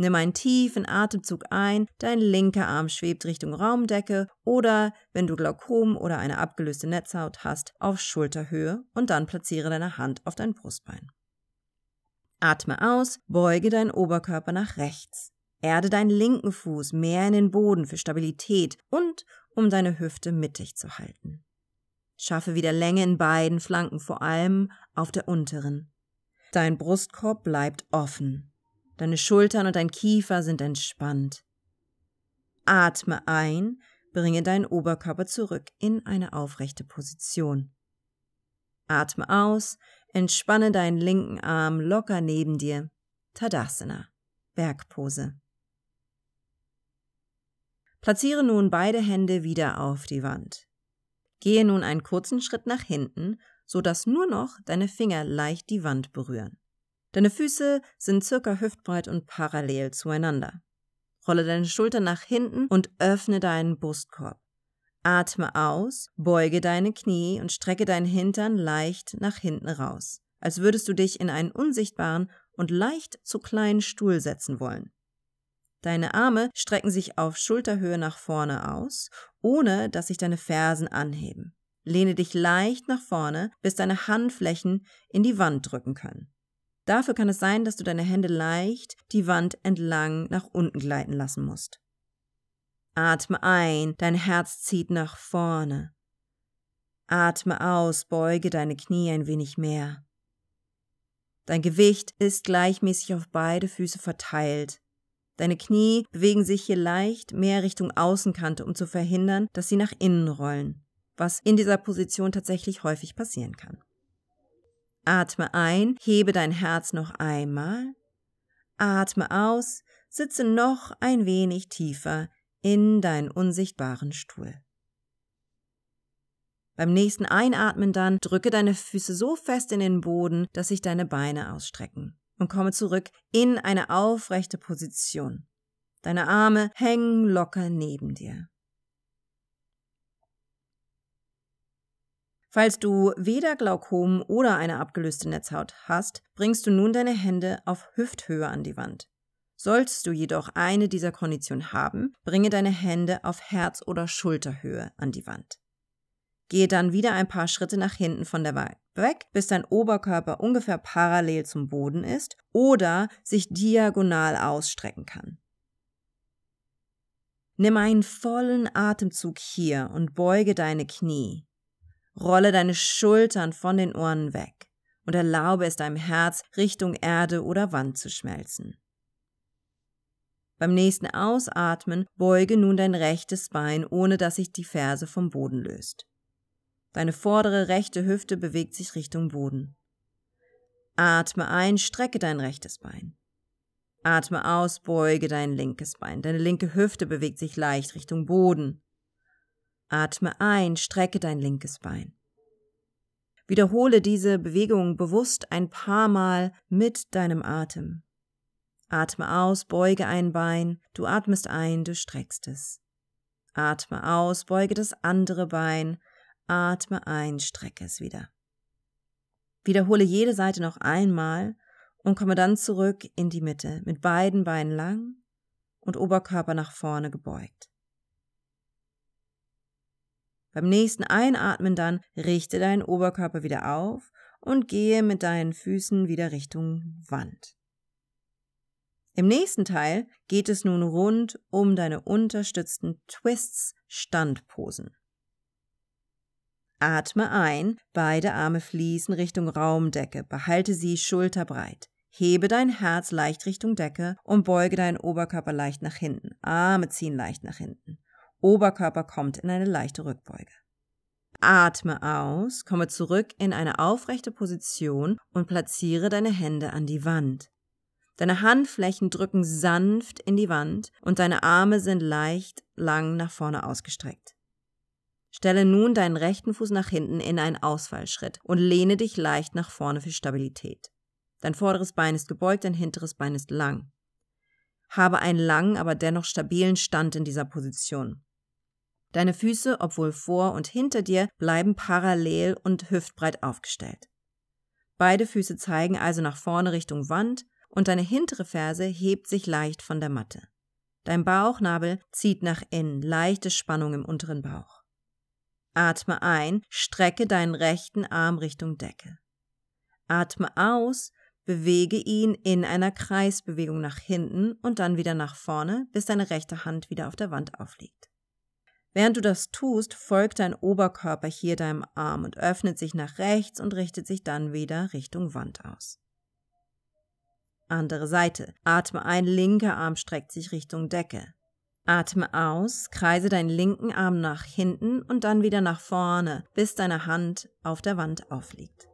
Nimm 0.00 0.14
einen 0.14 0.32
tiefen 0.32 0.88
Atemzug 0.88 1.44
ein, 1.50 1.86
dein 1.98 2.20
linker 2.20 2.66
Arm 2.66 2.88
schwebt 2.88 3.26
Richtung 3.26 3.52
Raumdecke 3.52 4.28
oder, 4.44 4.94
wenn 5.12 5.26
du 5.26 5.36
Glaukom 5.36 5.94
oder 5.94 6.16
eine 6.16 6.38
abgelöste 6.38 6.86
Netzhaut 6.86 7.44
hast, 7.44 7.74
auf 7.80 8.00
Schulterhöhe 8.00 8.82
und 8.94 9.10
dann 9.10 9.26
platziere 9.26 9.68
deine 9.68 9.98
Hand 9.98 10.22
auf 10.24 10.34
dein 10.34 10.54
Brustbein. 10.54 11.12
Atme 12.40 12.80
aus, 12.80 13.20
beuge 13.28 13.68
deinen 13.68 13.90
Oberkörper 13.90 14.52
nach 14.52 14.78
rechts. 14.78 15.32
Erde 15.60 15.90
deinen 15.90 16.08
linken 16.08 16.50
Fuß 16.50 16.94
mehr 16.94 17.26
in 17.26 17.34
den 17.34 17.50
Boden 17.50 17.84
für 17.84 17.98
Stabilität 17.98 18.78
und 18.88 19.26
um 19.54 19.68
deine 19.68 19.98
Hüfte 19.98 20.32
mittig 20.32 20.76
zu 20.76 20.96
halten. 20.96 21.44
Schaffe 22.16 22.54
wieder 22.54 22.72
Länge 22.72 23.02
in 23.02 23.18
beiden 23.18 23.60
Flanken, 23.60 24.00
vor 24.00 24.22
allem 24.22 24.72
auf 24.94 25.12
der 25.12 25.28
unteren. 25.28 25.92
Dein 26.52 26.78
Brustkorb 26.78 27.44
bleibt 27.44 27.84
offen. 27.90 28.49
Deine 29.00 29.16
Schultern 29.16 29.66
und 29.66 29.76
dein 29.76 29.90
Kiefer 29.90 30.42
sind 30.42 30.60
entspannt. 30.60 31.42
Atme 32.66 33.26
ein, 33.26 33.80
bringe 34.12 34.42
deinen 34.42 34.66
Oberkörper 34.66 35.24
zurück 35.24 35.70
in 35.78 36.04
eine 36.04 36.34
aufrechte 36.34 36.84
Position. 36.84 37.72
Atme 38.88 39.26
aus, 39.30 39.78
entspanne 40.12 40.70
deinen 40.70 40.98
linken 40.98 41.40
Arm 41.40 41.80
locker 41.80 42.20
neben 42.20 42.58
dir. 42.58 42.90
Tadasana, 43.32 44.08
Bergpose. 44.54 45.32
Platziere 48.02 48.44
nun 48.44 48.68
beide 48.68 49.00
Hände 49.00 49.42
wieder 49.42 49.80
auf 49.80 50.04
die 50.04 50.22
Wand. 50.22 50.68
Gehe 51.40 51.64
nun 51.64 51.84
einen 51.84 52.02
kurzen 52.02 52.42
Schritt 52.42 52.66
nach 52.66 52.82
hinten, 52.82 53.40
so 53.64 53.80
dass 53.80 54.06
nur 54.06 54.26
noch 54.26 54.58
deine 54.66 54.88
Finger 54.88 55.24
leicht 55.24 55.70
die 55.70 55.84
Wand 55.84 56.12
berühren. 56.12 56.59
Deine 57.12 57.30
Füße 57.30 57.80
sind 57.98 58.24
circa 58.24 58.60
hüftbreit 58.60 59.08
und 59.08 59.26
parallel 59.26 59.90
zueinander. 59.90 60.62
Rolle 61.26 61.44
deine 61.44 61.66
Schultern 61.66 62.04
nach 62.04 62.22
hinten 62.22 62.66
und 62.66 62.90
öffne 62.98 63.40
deinen 63.40 63.78
Brustkorb. 63.78 64.40
Atme 65.02 65.54
aus, 65.54 66.10
beuge 66.16 66.60
deine 66.60 66.92
Knie 66.92 67.40
und 67.40 67.52
strecke 67.52 67.84
deinen 67.84 68.06
Hintern 68.06 68.56
leicht 68.56 69.16
nach 69.18 69.36
hinten 69.36 69.68
raus, 69.68 70.20
als 70.40 70.60
würdest 70.60 70.88
du 70.88 70.92
dich 70.92 71.20
in 71.20 71.30
einen 71.30 71.50
unsichtbaren 71.50 72.30
und 72.52 72.70
leicht 72.70 73.18
zu 73.24 73.38
kleinen 73.38 73.80
Stuhl 73.80 74.20
setzen 74.20 74.60
wollen. 74.60 74.92
Deine 75.82 76.12
Arme 76.12 76.50
strecken 76.54 76.90
sich 76.90 77.16
auf 77.16 77.38
Schulterhöhe 77.38 77.96
nach 77.96 78.18
vorne 78.18 78.74
aus, 78.74 79.08
ohne 79.40 79.88
dass 79.88 80.08
sich 80.08 80.18
deine 80.18 80.36
Fersen 80.36 80.88
anheben. 80.88 81.54
Lehne 81.84 82.14
dich 82.14 82.34
leicht 82.34 82.88
nach 82.88 83.00
vorne, 83.00 83.50
bis 83.62 83.74
deine 83.74 84.06
Handflächen 84.06 84.86
in 85.08 85.22
die 85.22 85.38
Wand 85.38 85.72
drücken 85.72 85.94
können. 85.94 86.30
Dafür 86.86 87.14
kann 87.14 87.28
es 87.28 87.38
sein, 87.38 87.64
dass 87.64 87.76
du 87.76 87.84
deine 87.84 88.02
Hände 88.02 88.28
leicht 88.28 88.96
die 89.12 89.26
Wand 89.26 89.58
entlang 89.62 90.26
nach 90.30 90.46
unten 90.46 90.78
gleiten 90.78 91.12
lassen 91.12 91.44
musst. 91.44 91.80
Atme 92.94 93.42
ein, 93.42 93.94
dein 93.98 94.14
Herz 94.14 94.60
zieht 94.62 94.90
nach 94.90 95.16
vorne. 95.16 95.94
Atme 97.06 97.60
aus, 97.60 98.04
beuge 98.04 98.50
deine 98.50 98.76
Knie 98.76 99.10
ein 99.10 99.26
wenig 99.26 99.58
mehr. 99.58 100.04
Dein 101.46 101.62
Gewicht 101.62 102.14
ist 102.18 102.44
gleichmäßig 102.44 103.14
auf 103.14 103.28
beide 103.28 103.68
Füße 103.68 103.98
verteilt. 103.98 104.80
Deine 105.36 105.56
Knie 105.56 106.06
bewegen 106.12 106.44
sich 106.44 106.62
hier 106.62 106.76
leicht 106.76 107.32
mehr 107.32 107.62
Richtung 107.62 107.90
Außenkante, 107.96 108.64
um 108.64 108.74
zu 108.74 108.86
verhindern, 108.86 109.48
dass 109.52 109.68
sie 109.68 109.76
nach 109.76 109.92
innen 109.98 110.28
rollen, 110.28 110.84
was 111.16 111.40
in 111.40 111.56
dieser 111.56 111.78
Position 111.78 112.30
tatsächlich 112.30 112.84
häufig 112.84 113.16
passieren 113.16 113.56
kann. 113.56 113.82
Atme 115.04 115.54
ein, 115.54 115.96
hebe 116.00 116.32
dein 116.32 116.52
Herz 116.52 116.92
noch 116.92 117.10
einmal. 117.12 117.94
Atme 118.76 119.30
aus, 119.30 119.82
sitze 120.08 120.44
noch 120.44 120.92
ein 121.00 121.26
wenig 121.26 121.68
tiefer 121.68 122.28
in 122.62 123.00
deinen 123.00 123.30
unsichtbaren 123.30 124.12
Stuhl. 124.12 124.54
Beim 126.76 126.92
nächsten 126.92 127.26
Einatmen 127.26 127.92
dann 127.92 128.18
drücke 128.20 128.50
deine 128.50 128.74
Füße 128.74 129.14
so 129.14 129.36
fest 129.36 129.72
in 129.72 129.80
den 129.80 130.00
Boden, 130.00 130.46
dass 130.52 130.68
sich 130.68 130.80
deine 130.80 131.04
Beine 131.04 131.52
ausstrecken 131.52 132.18
und 132.38 132.48
komme 132.48 132.72
zurück 132.72 133.10
in 133.32 133.58
eine 133.58 133.90
aufrechte 133.90 134.58
Position. 134.58 135.46
Deine 136.02 136.28
Arme 136.28 136.70
hängen 136.74 137.26
locker 137.26 137.68
neben 137.68 138.14
dir. 138.14 138.48
Falls 142.52 142.80
du 142.80 143.12
weder 143.16 143.54
Glaukom 143.54 144.24
oder 144.26 144.56
eine 144.56 144.80
abgelöste 144.80 145.28
Netzhaut 145.28 145.74
hast, 145.84 146.22
bringst 146.34 146.66
du 146.66 146.72
nun 146.72 146.92
deine 146.92 147.12
Hände 147.12 147.60
auf 147.64 147.88
Hüfthöhe 147.94 148.48
an 148.48 148.64
die 148.64 148.76
Wand. 148.76 149.08
Solltest 149.56 150.06
du 150.06 150.10
jedoch 150.10 150.48
eine 150.54 150.88
dieser 150.88 151.12
Konditionen 151.12 151.72
haben, 151.72 152.14
bringe 152.24 152.50
deine 152.50 152.70
Hände 152.70 153.22
auf 153.24 153.40
Herz- 153.40 153.86
oder 153.86 154.08
Schulterhöhe 154.08 154.90
an 154.96 155.12
die 155.12 155.26
Wand. 155.26 155.60
Gehe 156.48 156.66
dann 156.66 156.92
wieder 156.92 157.12
ein 157.12 157.28
paar 157.28 157.46
Schritte 157.46 157.76
nach 157.76 157.94
hinten 157.94 158.24
von 158.24 158.42
der 158.42 158.56
Wand 158.56 158.76
weg, 158.96 159.26
bis 159.32 159.46
dein 159.46 159.64
Oberkörper 159.64 160.40
ungefähr 160.40 160.78
parallel 160.78 161.46
zum 161.46 161.68
Boden 161.68 162.04
ist 162.04 162.36
oder 162.52 163.08
sich 163.22 163.48
diagonal 163.48 164.36
ausstrecken 164.36 165.06
kann. 165.06 165.38
Nimm 167.56 167.76
einen 167.76 168.02
vollen 168.02 168.68
Atemzug 168.74 169.38
hier 169.38 169.90
und 169.94 170.14
beuge 170.14 170.54
deine 170.54 170.86
Knie. 170.86 171.46
Rolle 172.20 172.52
deine 172.52 172.74
Schultern 172.74 173.52
von 173.52 173.76
den 173.76 173.94
Ohren 173.94 174.34
weg 174.34 174.70
und 175.06 175.14
erlaube 175.14 175.66
es 175.66 175.76
deinem 175.76 175.96
Herz 175.96 176.42
Richtung 176.56 176.94
Erde 176.94 177.44
oder 177.44 177.72
Wand 177.72 177.98
zu 177.98 178.10
schmelzen. 178.10 178.76
Beim 180.58 180.74
nächsten 180.74 181.06
Ausatmen 181.06 182.04
beuge 182.16 182.58
nun 182.58 182.76
dein 182.76 182.94
rechtes 182.94 183.48
Bein, 183.48 183.86
ohne 183.86 184.18
dass 184.18 184.36
sich 184.36 184.52
die 184.52 184.64
Ferse 184.64 185.06
vom 185.06 185.30
Boden 185.30 185.58
löst. 185.58 186.06
Deine 186.92 187.14
vordere 187.14 187.68
rechte 187.68 188.04
Hüfte 188.04 188.36
bewegt 188.36 188.74
sich 188.74 188.94
Richtung 188.94 189.28
Boden. 189.28 189.76
Atme 190.96 191.48
ein, 191.48 191.78
strecke 191.78 192.18
dein 192.18 192.40
rechtes 192.40 192.78
Bein. 192.78 193.16
Atme 194.02 194.44
aus, 194.44 194.80
beuge 194.80 195.28
dein 195.28 195.54
linkes 195.54 195.94
Bein. 195.98 196.20
Deine 196.20 196.38
linke 196.38 196.74
Hüfte 196.74 197.06
bewegt 197.06 197.38
sich 197.38 197.56
leicht 197.56 197.94
Richtung 197.94 198.26
Boden. 198.26 198.82
Atme 199.90 200.40
ein, 200.40 200.76
strecke 200.76 201.18
dein 201.18 201.40
linkes 201.40 201.80
Bein. 201.80 202.14
Wiederhole 203.48 204.00
diese 204.00 204.38
Bewegung 204.38 204.96
bewusst 204.96 205.50
ein 205.50 205.68
paar 205.68 206.06
Mal 206.06 206.52
mit 206.68 207.12
deinem 207.16 207.42
Atem. 207.42 208.04
Atme 208.88 209.40
aus, 209.40 209.64
beuge 209.64 210.06
ein 210.06 210.32
Bein, 210.32 210.80
du 210.94 211.06
atmest 211.06 211.48
ein, 211.48 211.82
du 211.82 211.96
streckst 211.96 212.46
es. 212.46 212.80
Atme 213.52 214.08
aus, 214.08 214.44
beuge 214.44 214.74
das 214.74 214.92
andere 215.02 215.48
Bein, 215.48 215.98
atme 216.46 217.04
ein, 217.08 217.40
strecke 217.40 217.84
es 217.84 218.00
wieder. 218.00 218.30
Wiederhole 219.64 220.04
jede 220.04 220.34
Seite 220.34 220.62
noch 220.62 220.76
einmal 220.76 221.56
und 221.98 222.16
komme 222.16 222.36
dann 222.36 222.56
zurück 222.56 223.04
in 223.16 223.28
die 223.28 223.40
Mitte 223.40 223.82
mit 223.84 224.00
beiden 224.00 224.44
Beinen 224.44 224.72
lang 224.72 225.16
und 225.80 225.96
Oberkörper 225.96 226.54
nach 226.54 226.70
vorne 226.70 227.10
gebeugt. 227.10 227.69
Beim 230.52 230.68
nächsten 230.68 231.04
Einatmen 231.04 231.76
dann 231.76 232.00
richte 232.16 232.58
deinen 232.58 232.82
Oberkörper 232.82 233.42
wieder 233.42 233.74
auf 233.74 234.10
und 234.40 234.68
gehe 234.68 235.02
mit 235.02 235.22
deinen 235.22 235.52
Füßen 235.52 236.08
wieder 236.08 236.32
Richtung 236.32 237.02
Wand. 237.08 237.56
Im 239.14 239.28
nächsten 239.28 239.64
Teil 239.64 240.06
geht 240.28 240.48
es 240.48 240.64
nun 240.64 240.82
rund 240.82 241.38
um 241.50 241.76
deine 241.76 242.00
unterstützten 242.00 243.00
Twists 243.06 243.74
Standposen. 243.88 244.96
Atme 246.78 247.30
ein, 247.30 247.76
beide 247.92 248.32
Arme 248.32 248.60
fließen 248.60 249.12
Richtung 249.12 249.48
Raumdecke, 249.48 250.24
behalte 250.24 250.74
sie 250.74 250.96
schulterbreit. 250.96 251.90
Hebe 252.08 252.48
dein 252.48 252.70
Herz 252.70 253.10
leicht 253.10 253.44
Richtung 253.46 253.76
Decke 253.76 254.16
und 254.24 254.44
beuge 254.44 254.76
deinen 254.76 254.96
Oberkörper 254.96 255.52
leicht 255.52 255.82
nach 255.82 255.94
hinten. 255.94 256.30
Arme 256.40 256.88
ziehen 256.88 257.14
leicht 257.14 257.44
nach 257.44 257.58
hinten. 257.58 257.98
Oberkörper 258.40 259.04
kommt 259.04 259.38
in 259.38 259.50
eine 259.50 259.64
leichte 259.64 260.04
Rückbeuge. 260.04 260.52
Atme 261.40 262.02
aus, 262.02 262.64
komme 262.64 262.88
zurück 262.88 263.28
in 263.38 263.52
eine 263.52 263.78
aufrechte 263.78 264.30
Position 264.30 265.16
und 265.32 265.46
platziere 265.46 266.08
deine 266.08 266.30
Hände 266.30 266.72
an 266.72 266.86
die 266.86 267.04
Wand. 267.04 267.50
Deine 268.16 268.42
Handflächen 268.42 269.08
drücken 269.08 269.44
sanft 269.44 270.20
in 270.20 270.36
die 270.36 270.50
Wand 270.50 270.90
und 271.00 271.18
deine 271.18 271.42
Arme 271.42 271.80
sind 271.80 272.00
leicht 272.00 272.62
lang 272.74 273.16
nach 273.16 273.30
vorne 273.30 273.64
ausgestreckt. 273.64 274.34
Stelle 275.30 275.64
nun 275.64 275.94
deinen 275.94 276.18
rechten 276.18 276.52
Fuß 276.52 276.70
nach 276.70 276.88
hinten 276.88 277.20
in 277.20 277.38
einen 277.38 277.56
Ausfallschritt 277.56 278.38
und 278.42 278.58
lehne 278.58 278.96
dich 278.96 279.16
leicht 279.16 279.54
nach 279.54 279.70
vorne 279.70 280.00
für 280.02 280.10
Stabilität. 280.10 280.90
Dein 281.40 281.54
vorderes 281.54 281.94
Bein 281.94 282.14
ist 282.14 282.28
gebeugt, 282.28 282.64
dein 282.64 282.74
hinteres 282.74 283.14
Bein 283.14 283.34
ist 283.34 283.50
lang. 283.50 283.90
Habe 284.90 285.20
einen 285.20 285.38
langen, 285.38 285.76
aber 285.78 285.94
dennoch 285.94 286.24
stabilen 286.24 286.76
Stand 286.76 287.16
in 287.16 287.24
dieser 287.24 287.44
Position. 287.46 288.22
Deine 289.12 289.34
Füße, 289.34 289.78
obwohl 289.80 290.12
vor 290.12 290.52
und 290.52 290.68
hinter 290.68 291.02
dir, 291.02 291.28
bleiben 291.38 291.74
parallel 291.74 292.56
und 292.62 292.90
hüftbreit 292.90 293.42
aufgestellt. 293.42 294.08
Beide 294.98 295.26
Füße 295.26 295.56
zeigen 295.56 295.96
also 295.98 296.20
nach 296.20 296.36
vorne 296.36 296.72
Richtung 296.72 297.08
Wand 297.08 297.46
und 297.68 297.88
deine 297.88 298.02
hintere 298.02 298.44
Ferse 298.44 298.84
hebt 298.84 299.26
sich 299.26 299.46
leicht 299.46 299.82
von 299.82 300.00
der 300.00 300.10
Matte. 300.10 300.42
Dein 301.04 301.24
Bauchnabel 301.24 301.98
zieht 302.12 302.42
nach 302.42 302.62
innen, 302.70 303.00
leichte 303.00 303.50
Spannung 303.50 303.94
im 303.94 304.04
unteren 304.04 304.42
Bauch. 304.42 304.82
Atme 305.72 306.20
ein, 306.20 306.62
strecke 306.68 307.26
deinen 307.26 307.54
rechten 307.54 308.04
Arm 308.04 308.38
Richtung 308.38 308.76
Decke. 308.76 309.18
Atme 310.08 310.50
aus, 310.56 311.12
bewege 311.46 311.96
ihn 311.96 312.34
in 312.34 312.64
einer 312.64 312.90
Kreisbewegung 312.90 313.80
nach 313.80 313.98
hinten 313.98 314.52
und 314.62 314.78
dann 314.78 314.96
wieder 314.96 315.14
nach 315.14 315.36
vorne, 315.36 315.86
bis 315.92 316.04
deine 316.04 316.28
rechte 316.28 316.64
Hand 316.64 316.90
wieder 316.90 317.08
auf 317.08 317.16
der 317.16 317.30
Wand 317.30 317.58
aufliegt. 317.58 318.09
Während 318.92 319.16
du 319.16 319.20
das 319.20 319.50
tust, 319.50 319.94
folgt 319.94 320.40
dein 320.40 320.54
Oberkörper 320.54 321.28
hier 321.28 321.56
deinem 321.56 321.84
Arm 321.94 322.24
und 322.24 322.36
öffnet 322.38 322.78
sich 322.78 322.94
nach 322.94 323.18
rechts 323.18 323.60
und 323.60 323.74
richtet 323.74 324.06
sich 324.06 324.24
dann 324.24 324.52
wieder 324.52 324.92
Richtung 324.92 325.34
Wand 325.34 325.64
aus. 325.64 326.00
Andere 327.68 328.08
Seite. 328.08 328.52
Atme 328.64 329.04
ein, 329.04 329.24
linker 329.24 329.76
Arm 329.76 329.94
streckt 329.94 330.32
sich 330.32 330.50
Richtung 330.50 330.88
Decke. 330.88 331.34
Atme 331.86 332.34
aus, 332.34 332.90
kreise 332.90 333.28
deinen 333.28 333.48
linken 333.48 333.92
Arm 333.92 334.20
nach 334.20 334.44
hinten 334.44 335.02
und 335.02 335.24
dann 335.24 335.42
wieder 335.42 335.60
nach 335.60 335.80
vorne, 335.80 336.44
bis 336.54 336.74
deine 336.74 337.06
Hand 337.06 337.48
auf 337.62 337.80
der 337.82 337.96
Wand 337.96 338.30
aufliegt. 338.30 338.88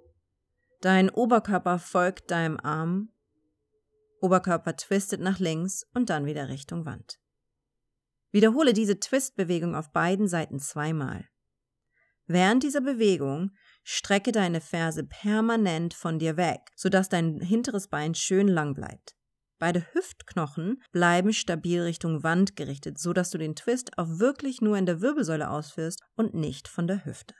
Dein 0.82 1.08
Oberkörper 1.10 1.78
folgt 1.78 2.30
deinem 2.30 2.60
Arm, 2.60 3.10
Oberkörper 4.20 4.76
twistet 4.76 5.20
nach 5.20 5.38
links 5.38 5.86
und 5.94 6.10
dann 6.10 6.26
wieder 6.26 6.48
Richtung 6.48 6.84
Wand. 6.84 7.18
Wiederhole 8.36 8.74
diese 8.74 9.00
Twistbewegung 9.00 9.74
auf 9.74 9.92
beiden 9.92 10.28
Seiten 10.28 10.58
zweimal. 10.60 11.24
Während 12.26 12.62
dieser 12.62 12.82
Bewegung 12.82 13.52
strecke 13.82 14.30
deine 14.30 14.60
Ferse 14.60 15.04
permanent 15.04 15.94
von 15.94 16.18
dir 16.18 16.36
weg, 16.36 16.60
sodass 16.76 17.08
dein 17.08 17.40
hinteres 17.40 17.88
Bein 17.88 18.14
schön 18.14 18.46
lang 18.46 18.74
bleibt. 18.74 19.16
Beide 19.58 19.86
Hüftknochen 19.94 20.82
bleiben 20.92 21.32
stabil 21.32 21.80
Richtung 21.80 22.24
Wand 22.24 22.56
gerichtet, 22.56 22.98
sodass 22.98 23.30
du 23.30 23.38
den 23.38 23.56
Twist 23.56 23.96
auch 23.96 24.18
wirklich 24.18 24.60
nur 24.60 24.76
in 24.76 24.84
der 24.84 25.00
Wirbelsäule 25.00 25.48
ausführst 25.48 26.02
und 26.14 26.34
nicht 26.34 26.68
von 26.68 26.86
der 26.86 27.06
Hüfte. 27.06 27.34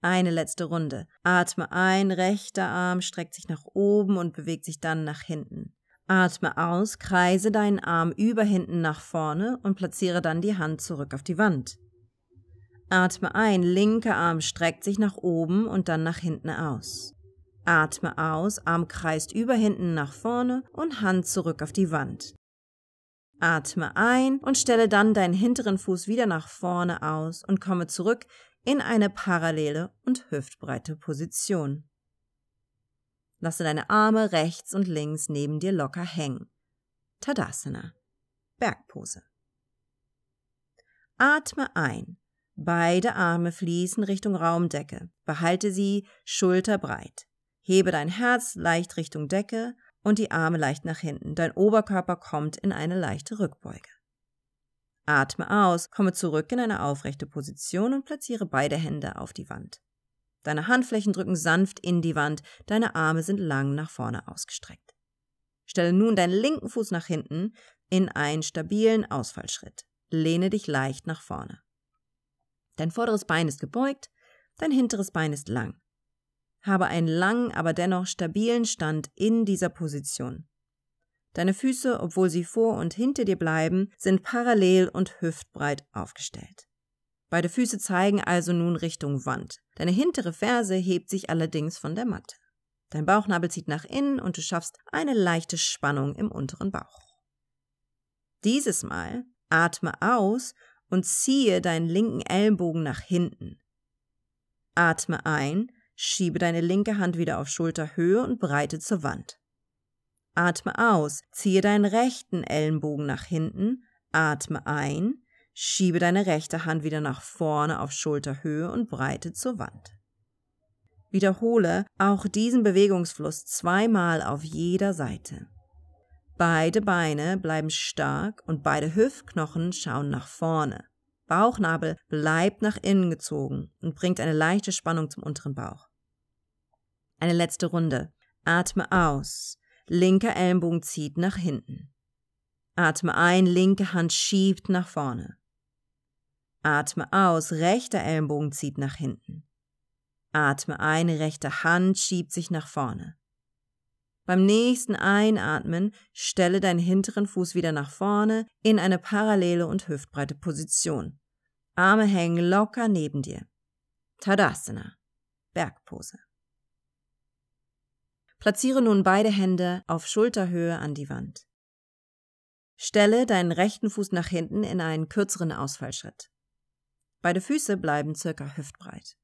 Eine 0.00 0.30
letzte 0.30 0.64
Runde. 0.64 1.06
Atme 1.22 1.70
ein, 1.70 2.12
rechter 2.12 2.64
Arm 2.64 3.02
streckt 3.02 3.34
sich 3.34 3.46
nach 3.46 3.66
oben 3.66 4.16
und 4.16 4.32
bewegt 4.32 4.64
sich 4.64 4.80
dann 4.80 5.04
nach 5.04 5.20
hinten. 5.20 5.74
Atme 6.08 6.56
aus, 6.56 6.98
kreise 6.98 7.50
deinen 7.50 7.80
Arm 7.80 8.12
über 8.12 8.42
hinten 8.42 8.80
nach 8.80 9.00
vorne 9.00 9.58
und 9.62 9.74
platziere 9.74 10.22
dann 10.22 10.40
die 10.40 10.56
Hand 10.56 10.80
zurück 10.80 11.12
auf 11.12 11.22
die 11.22 11.36
Wand. 11.36 11.78
Atme 12.88 13.34
ein, 13.34 13.62
linker 13.62 14.16
Arm 14.16 14.40
streckt 14.40 14.82
sich 14.82 14.98
nach 14.98 15.18
oben 15.18 15.66
und 15.66 15.88
dann 15.88 16.02
nach 16.02 16.16
hinten 16.16 16.48
aus. 16.48 17.14
Atme 17.66 18.16
aus, 18.16 18.66
Arm 18.66 18.88
kreist 18.88 19.32
über 19.32 19.52
hinten 19.52 19.92
nach 19.92 20.14
vorne 20.14 20.64
und 20.72 21.02
Hand 21.02 21.26
zurück 21.26 21.62
auf 21.62 21.72
die 21.72 21.90
Wand. 21.90 22.34
Atme 23.40 23.94
ein 23.94 24.38
und 24.38 24.56
stelle 24.56 24.88
dann 24.88 25.12
deinen 25.12 25.34
hinteren 25.34 25.76
Fuß 25.76 26.08
wieder 26.08 26.24
nach 26.24 26.48
vorne 26.48 27.02
aus 27.02 27.44
und 27.46 27.60
komme 27.60 27.86
zurück 27.86 28.24
in 28.64 28.80
eine 28.80 29.10
parallele 29.10 29.92
und 30.06 30.24
hüftbreite 30.30 30.96
Position. 30.96 31.84
Lasse 33.40 33.62
deine 33.62 33.88
Arme 33.88 34.32
rechts 34.32 34.74
und 34.74 34.88
links 34.88 35.28
neben 35.28 35.60
dir 35.60 35.72
locker 35.72 36.04
hängen. 36.04 36.50
Tadasana. 37.20 37.94
Bergpose. 38.58 39.22
Atme 41.16 41.74
ein. 41.76 42.16
Beide 42.54 43.14
Arme 43.14 43.52
fließen 43.52 44.02
Richtung 44.02 44.34
Raumdecke. 44.34 45.10
Behalte 45.24 45.72
sie 45.72 46.06
schulterbreit. 46.24 47.28
Hebe 47.60 47.92
dein 47.92 48.08
Herz 48.08 48.56
leicht 48.56 48.96
Richtung 48.96 49.28
Decke 49.28 49.76
und 50.02 50.18
die 50.18 50.30
Arme 50.30 50.58
leicht 50.58 50.84
nach 50.84 50.98
hinten. 50.98 51.34
Dein 51.34 51.52
Oberkörper 51.52 52.16
kommt 52.16 52.56
in 52.56 52.72
eine 52.72 52.98
leichte 52.98 53.38
Rückbeuge. 53.38 53.90
Atme 55.06 55.50
aus, 55.50 55.90
komme 55.90 56.12
zurück 56.12 56.50
in 56.52 56.60
eine 56.60 56.82
aufrechte 56.82 57.26
Position 57.26 57.94
und 57.94 58.04
platziere 58.04 58.46
beide 58.46 58.76
Hände 58.76 59.16
auf 59.16 59.32
die 59.32 59.48
Wand. 59.48 59.80
Deine 60.42 60.68
Handflächen 60.68 61.12
drücken 61.12 61.36
sanft 61.36 61.80
in 61.80 62.00
die 62.00 62.14
Wand, 62.14 62.42
deine 62.66 62.94
Arme 62.94 63.22
sind 63.22 63.38
lang 63.38 63.74
nach 63.74 63.90
vorne 63.90 64.26
ausgestreckt. 64.28 64.94
Stelle 65.66 65.92
nun 65.92 66.16
deinen 66.16 66.32
linken 66.32 66.68
Fuß 66.68 66.90
nach 66.90 67.06
hinten 67.06 67.54
in 67.90 68.08
einen 68.08 68.42
stabilen 68.42 69.10
Ausfallschritt. 69.10 69.84
Lehne 70.10 70.50
dich 70.50 70.66
leicht 70.66 71.06
nach 71.06 71.20
vorne. 71.20 71.60
Dein 72.76 72.90
vorderes 72.90 73.24
Bein 73.24 73.48
ist 73.48 73.60
gebeugt, 73.60 74.10
dein 74.56 74.70
hinteres 74.70 75.10
Bein 75.10 75.32
ist 75.32 75.48
lang. 75.48 75.80
Habe 76.62 76.86
einen 76.86 77.08
langen, 77.08 77.52
aber 77.52 77.72
dennoch 77.72 78.06
stabilen 78.06 78.64
Stand 78.64 79.10
in 79.14 79.44
dieser 79.44 79.68
Position. 79.68 80.48
Deine 81.34 81.54
Füße, 81.54 82.00
obwohl 82.00 82.30
sie 82.30 82.44
vor 82.44 82.76
und 82.78 82.94
hinter 82.94 83.24
dir 83.24 83.36
bleiben, 83.36 83.92
sind 83.96 84.22
parallel 84.22 84.88
und 84.88 85.20
hüftbreit 85.20 85.86
aufgestellt. 85.92 86.67
Beide 87.30 87.48
Füße 87.48 87.78
zeigen 87.78 88.22
also 88.22 88.52
nun 88.52 88.76
Richtung 88.76 89.26
Wand. 89.26 89.58
Deine 89.76 89.90
hintere 89.90 90.32
Ferse 90.32 90.74
hebt 90.74 91.10
sich 91.10 91.28
allerdings 91.28 91.76
von 91.78 91.94
der 91.94 92.06
Matte. 92.06 92.36
Dein 92.90 93.04
Bauchnabel 93.04 93.50
zieht 93.50 93.68
nach 93.68 93.84
innen 93.84 94.18
und 94.18 94.38
du 94.38 94.40
schaffst 94.40 94.78
eine 94.90 95.12
leichte 95.12 95.58
Spannung 95.58 96.14
im 96.14 96.30
unteren 96.30 96.72
Bauch. 96.72 97.08
Dieses 98.44 98.82
Mal 98.82 99.24
atme 99.50 99.92
aus 100.00 100.54
und 100.88 101.04
ziehe 101.04 101.60
deinen 101.60 101.88
linken 101.88 102.22
Ellenbogen 102.22 102.82
nach 102.82 103.00
hinten. 103.00 103.60
Atme 104.74 105.26
ein, 105.26 105.70
schiebe 105.96 106.38
deine 106.38 106.60
linke 106.60 106.98
Hand 106.98 107.18
wieder 107.18 107.40
auf 107.40 107.48
Schulterhöhe 107.48 108.22
und 108.22 108.38
breite 108.38 108.78
zur 108.78 109.02
Wand. 109.02 109.38
Atme 110.34 110.78
aus, 110.78 111.22
ziehe 111.32 111.60
deinen 111.60 111.84
rechten 111.84 112.44
Ellenbogen 112.44 113.04
nach 113.04 113.24
hinten, 113.24 113.84
atme 114.12 114.66
ein, 114.66 115.24
Schiebe 115.60 115.98
deine 115.98 116.26
rechte 116.26 116.66
Hand 116.66 116.84
wieder 116.84 117.00
nach 117.00 117.20
vorne 117.20 117.80
auf 117.80 117.90
Schulterhöhe 117.90 118.70
und 118.70 118.88
breite 118.88 119.32
zur 119.32 119.58
Wand. 119.58 119.98
Wiederhole 121.10 121.84
auch 121.98 122.28
diesen 122.28 122.62
Bewegungsfluss 122.62 123.44
zweimal 123.44 124.22
auf 124.22 124.44
jeder 124.44 124.94
Seite. 124.94 125.48
Beide 126.36 126.80
Beine 126.80 127.38
bleiben 127.38 127.70
stark 127.70 128.44
und 128.46 128.62
beide 128.62 128.94
Hüftknochen 128.94 129.72
schauen 129.72 130.10
nach 130.10 130.28
vorne. 130.28 130.84
Bauchnabel 131.26 131.96
bleibt 132.06 132.62
nach 132.62 132.76
innen 132.80 133.10
gezogen 133.10 133.72
und 133.80 133.96
bringt 133.96 134.20
eine 134.20 134.34
leichte 134.34 134.70
Spannung 134.70 135.10
zum 135.10 135.24
unteren 135.24 135.56
Bauch. 135.56 135.88
Eine 137.18 137.32
letzte 137.32 137.66
Runde. 137.66 138.12
Atme 138.44 138.92
aus. 138.92 139.58
Linker 139.88 140.36
Ellenbogen 140.36 140.82
zieht 140.82 141.18
nach 141.18 141.34
hinten. 141.34 141.92
Atme 142.76 143.16
ein, 143.16 143.44
linke 143.44 143.92
Hand 143.92 144.12
schiebt 144.12 144.68
nach 144.68 144.86
vorne. 144.86 145.37
Atme 146.62 147.12
aus, 147.12 147.52
rechter 147.52 148.00
Ellenbogen 148.00 148.52
zieht 148.52 148.78
nach 148.78 148.94
hinten. 148.94 149.46
Atme 150.32 150.80
ein, 150.80 151.08
rechte 151.08 151.62
Hand 151.64 151.98
schiebt 151.98 152.32
sich 152.32 152.50
nach 152.50 152.66
vorne. 152.66 153.16
Beim 154.24 154.44
nächsten 154.44 154.94
Einatmen 154.94 155.94
stelle 156.12 156.60
deinen 156.60 156.80
hinteren 156.80 157.26
Fuß 157.26 157.54
wieder 157.54 157.72
nach 157.72 157.90
vorne 157.90 158.46
in 158.62 158.78
eine 158.78 158.98
parallele 158.98 159.66
und 159.66 159.88
hüftbreite 159.88 160.34
Position. 160.34 161.18
Arme 161.76 162.04
hängen 162.04 162.44
locker 162.44 162.88
neben 162.88 163.22
dir. 163.22 163.46
Tadasana, 164.18 164.96
Bergpose. 165.54 166.18
Platziere 168.38 168.82
nun 168.82 169.02
beide 169.02 169.30
Hände 169.30 169.82
auf 169.86 170.06
Schulterhöhe 170.06 170.78
an 170.78 170.94
die 170.94 171.08
Wand. 171.08 171.46
Stelle 172.76 173.26
deinen 173.26 173.50
rechten 173.50 173.90
Fuß 173.90 174.12
nach 174.12 174.28
hinten 174.28 174.62
in 174.62 174.80
einen 174.80 175.08
kürzeren 175.08 175.52
Ausfallschritt. 175.52 176.30
Beide 177.20 177.40
Füße 177.40 177.76
bleiben 177.76 178.14
circa 178.14 178.56
hüftbreit. 178.56 179.16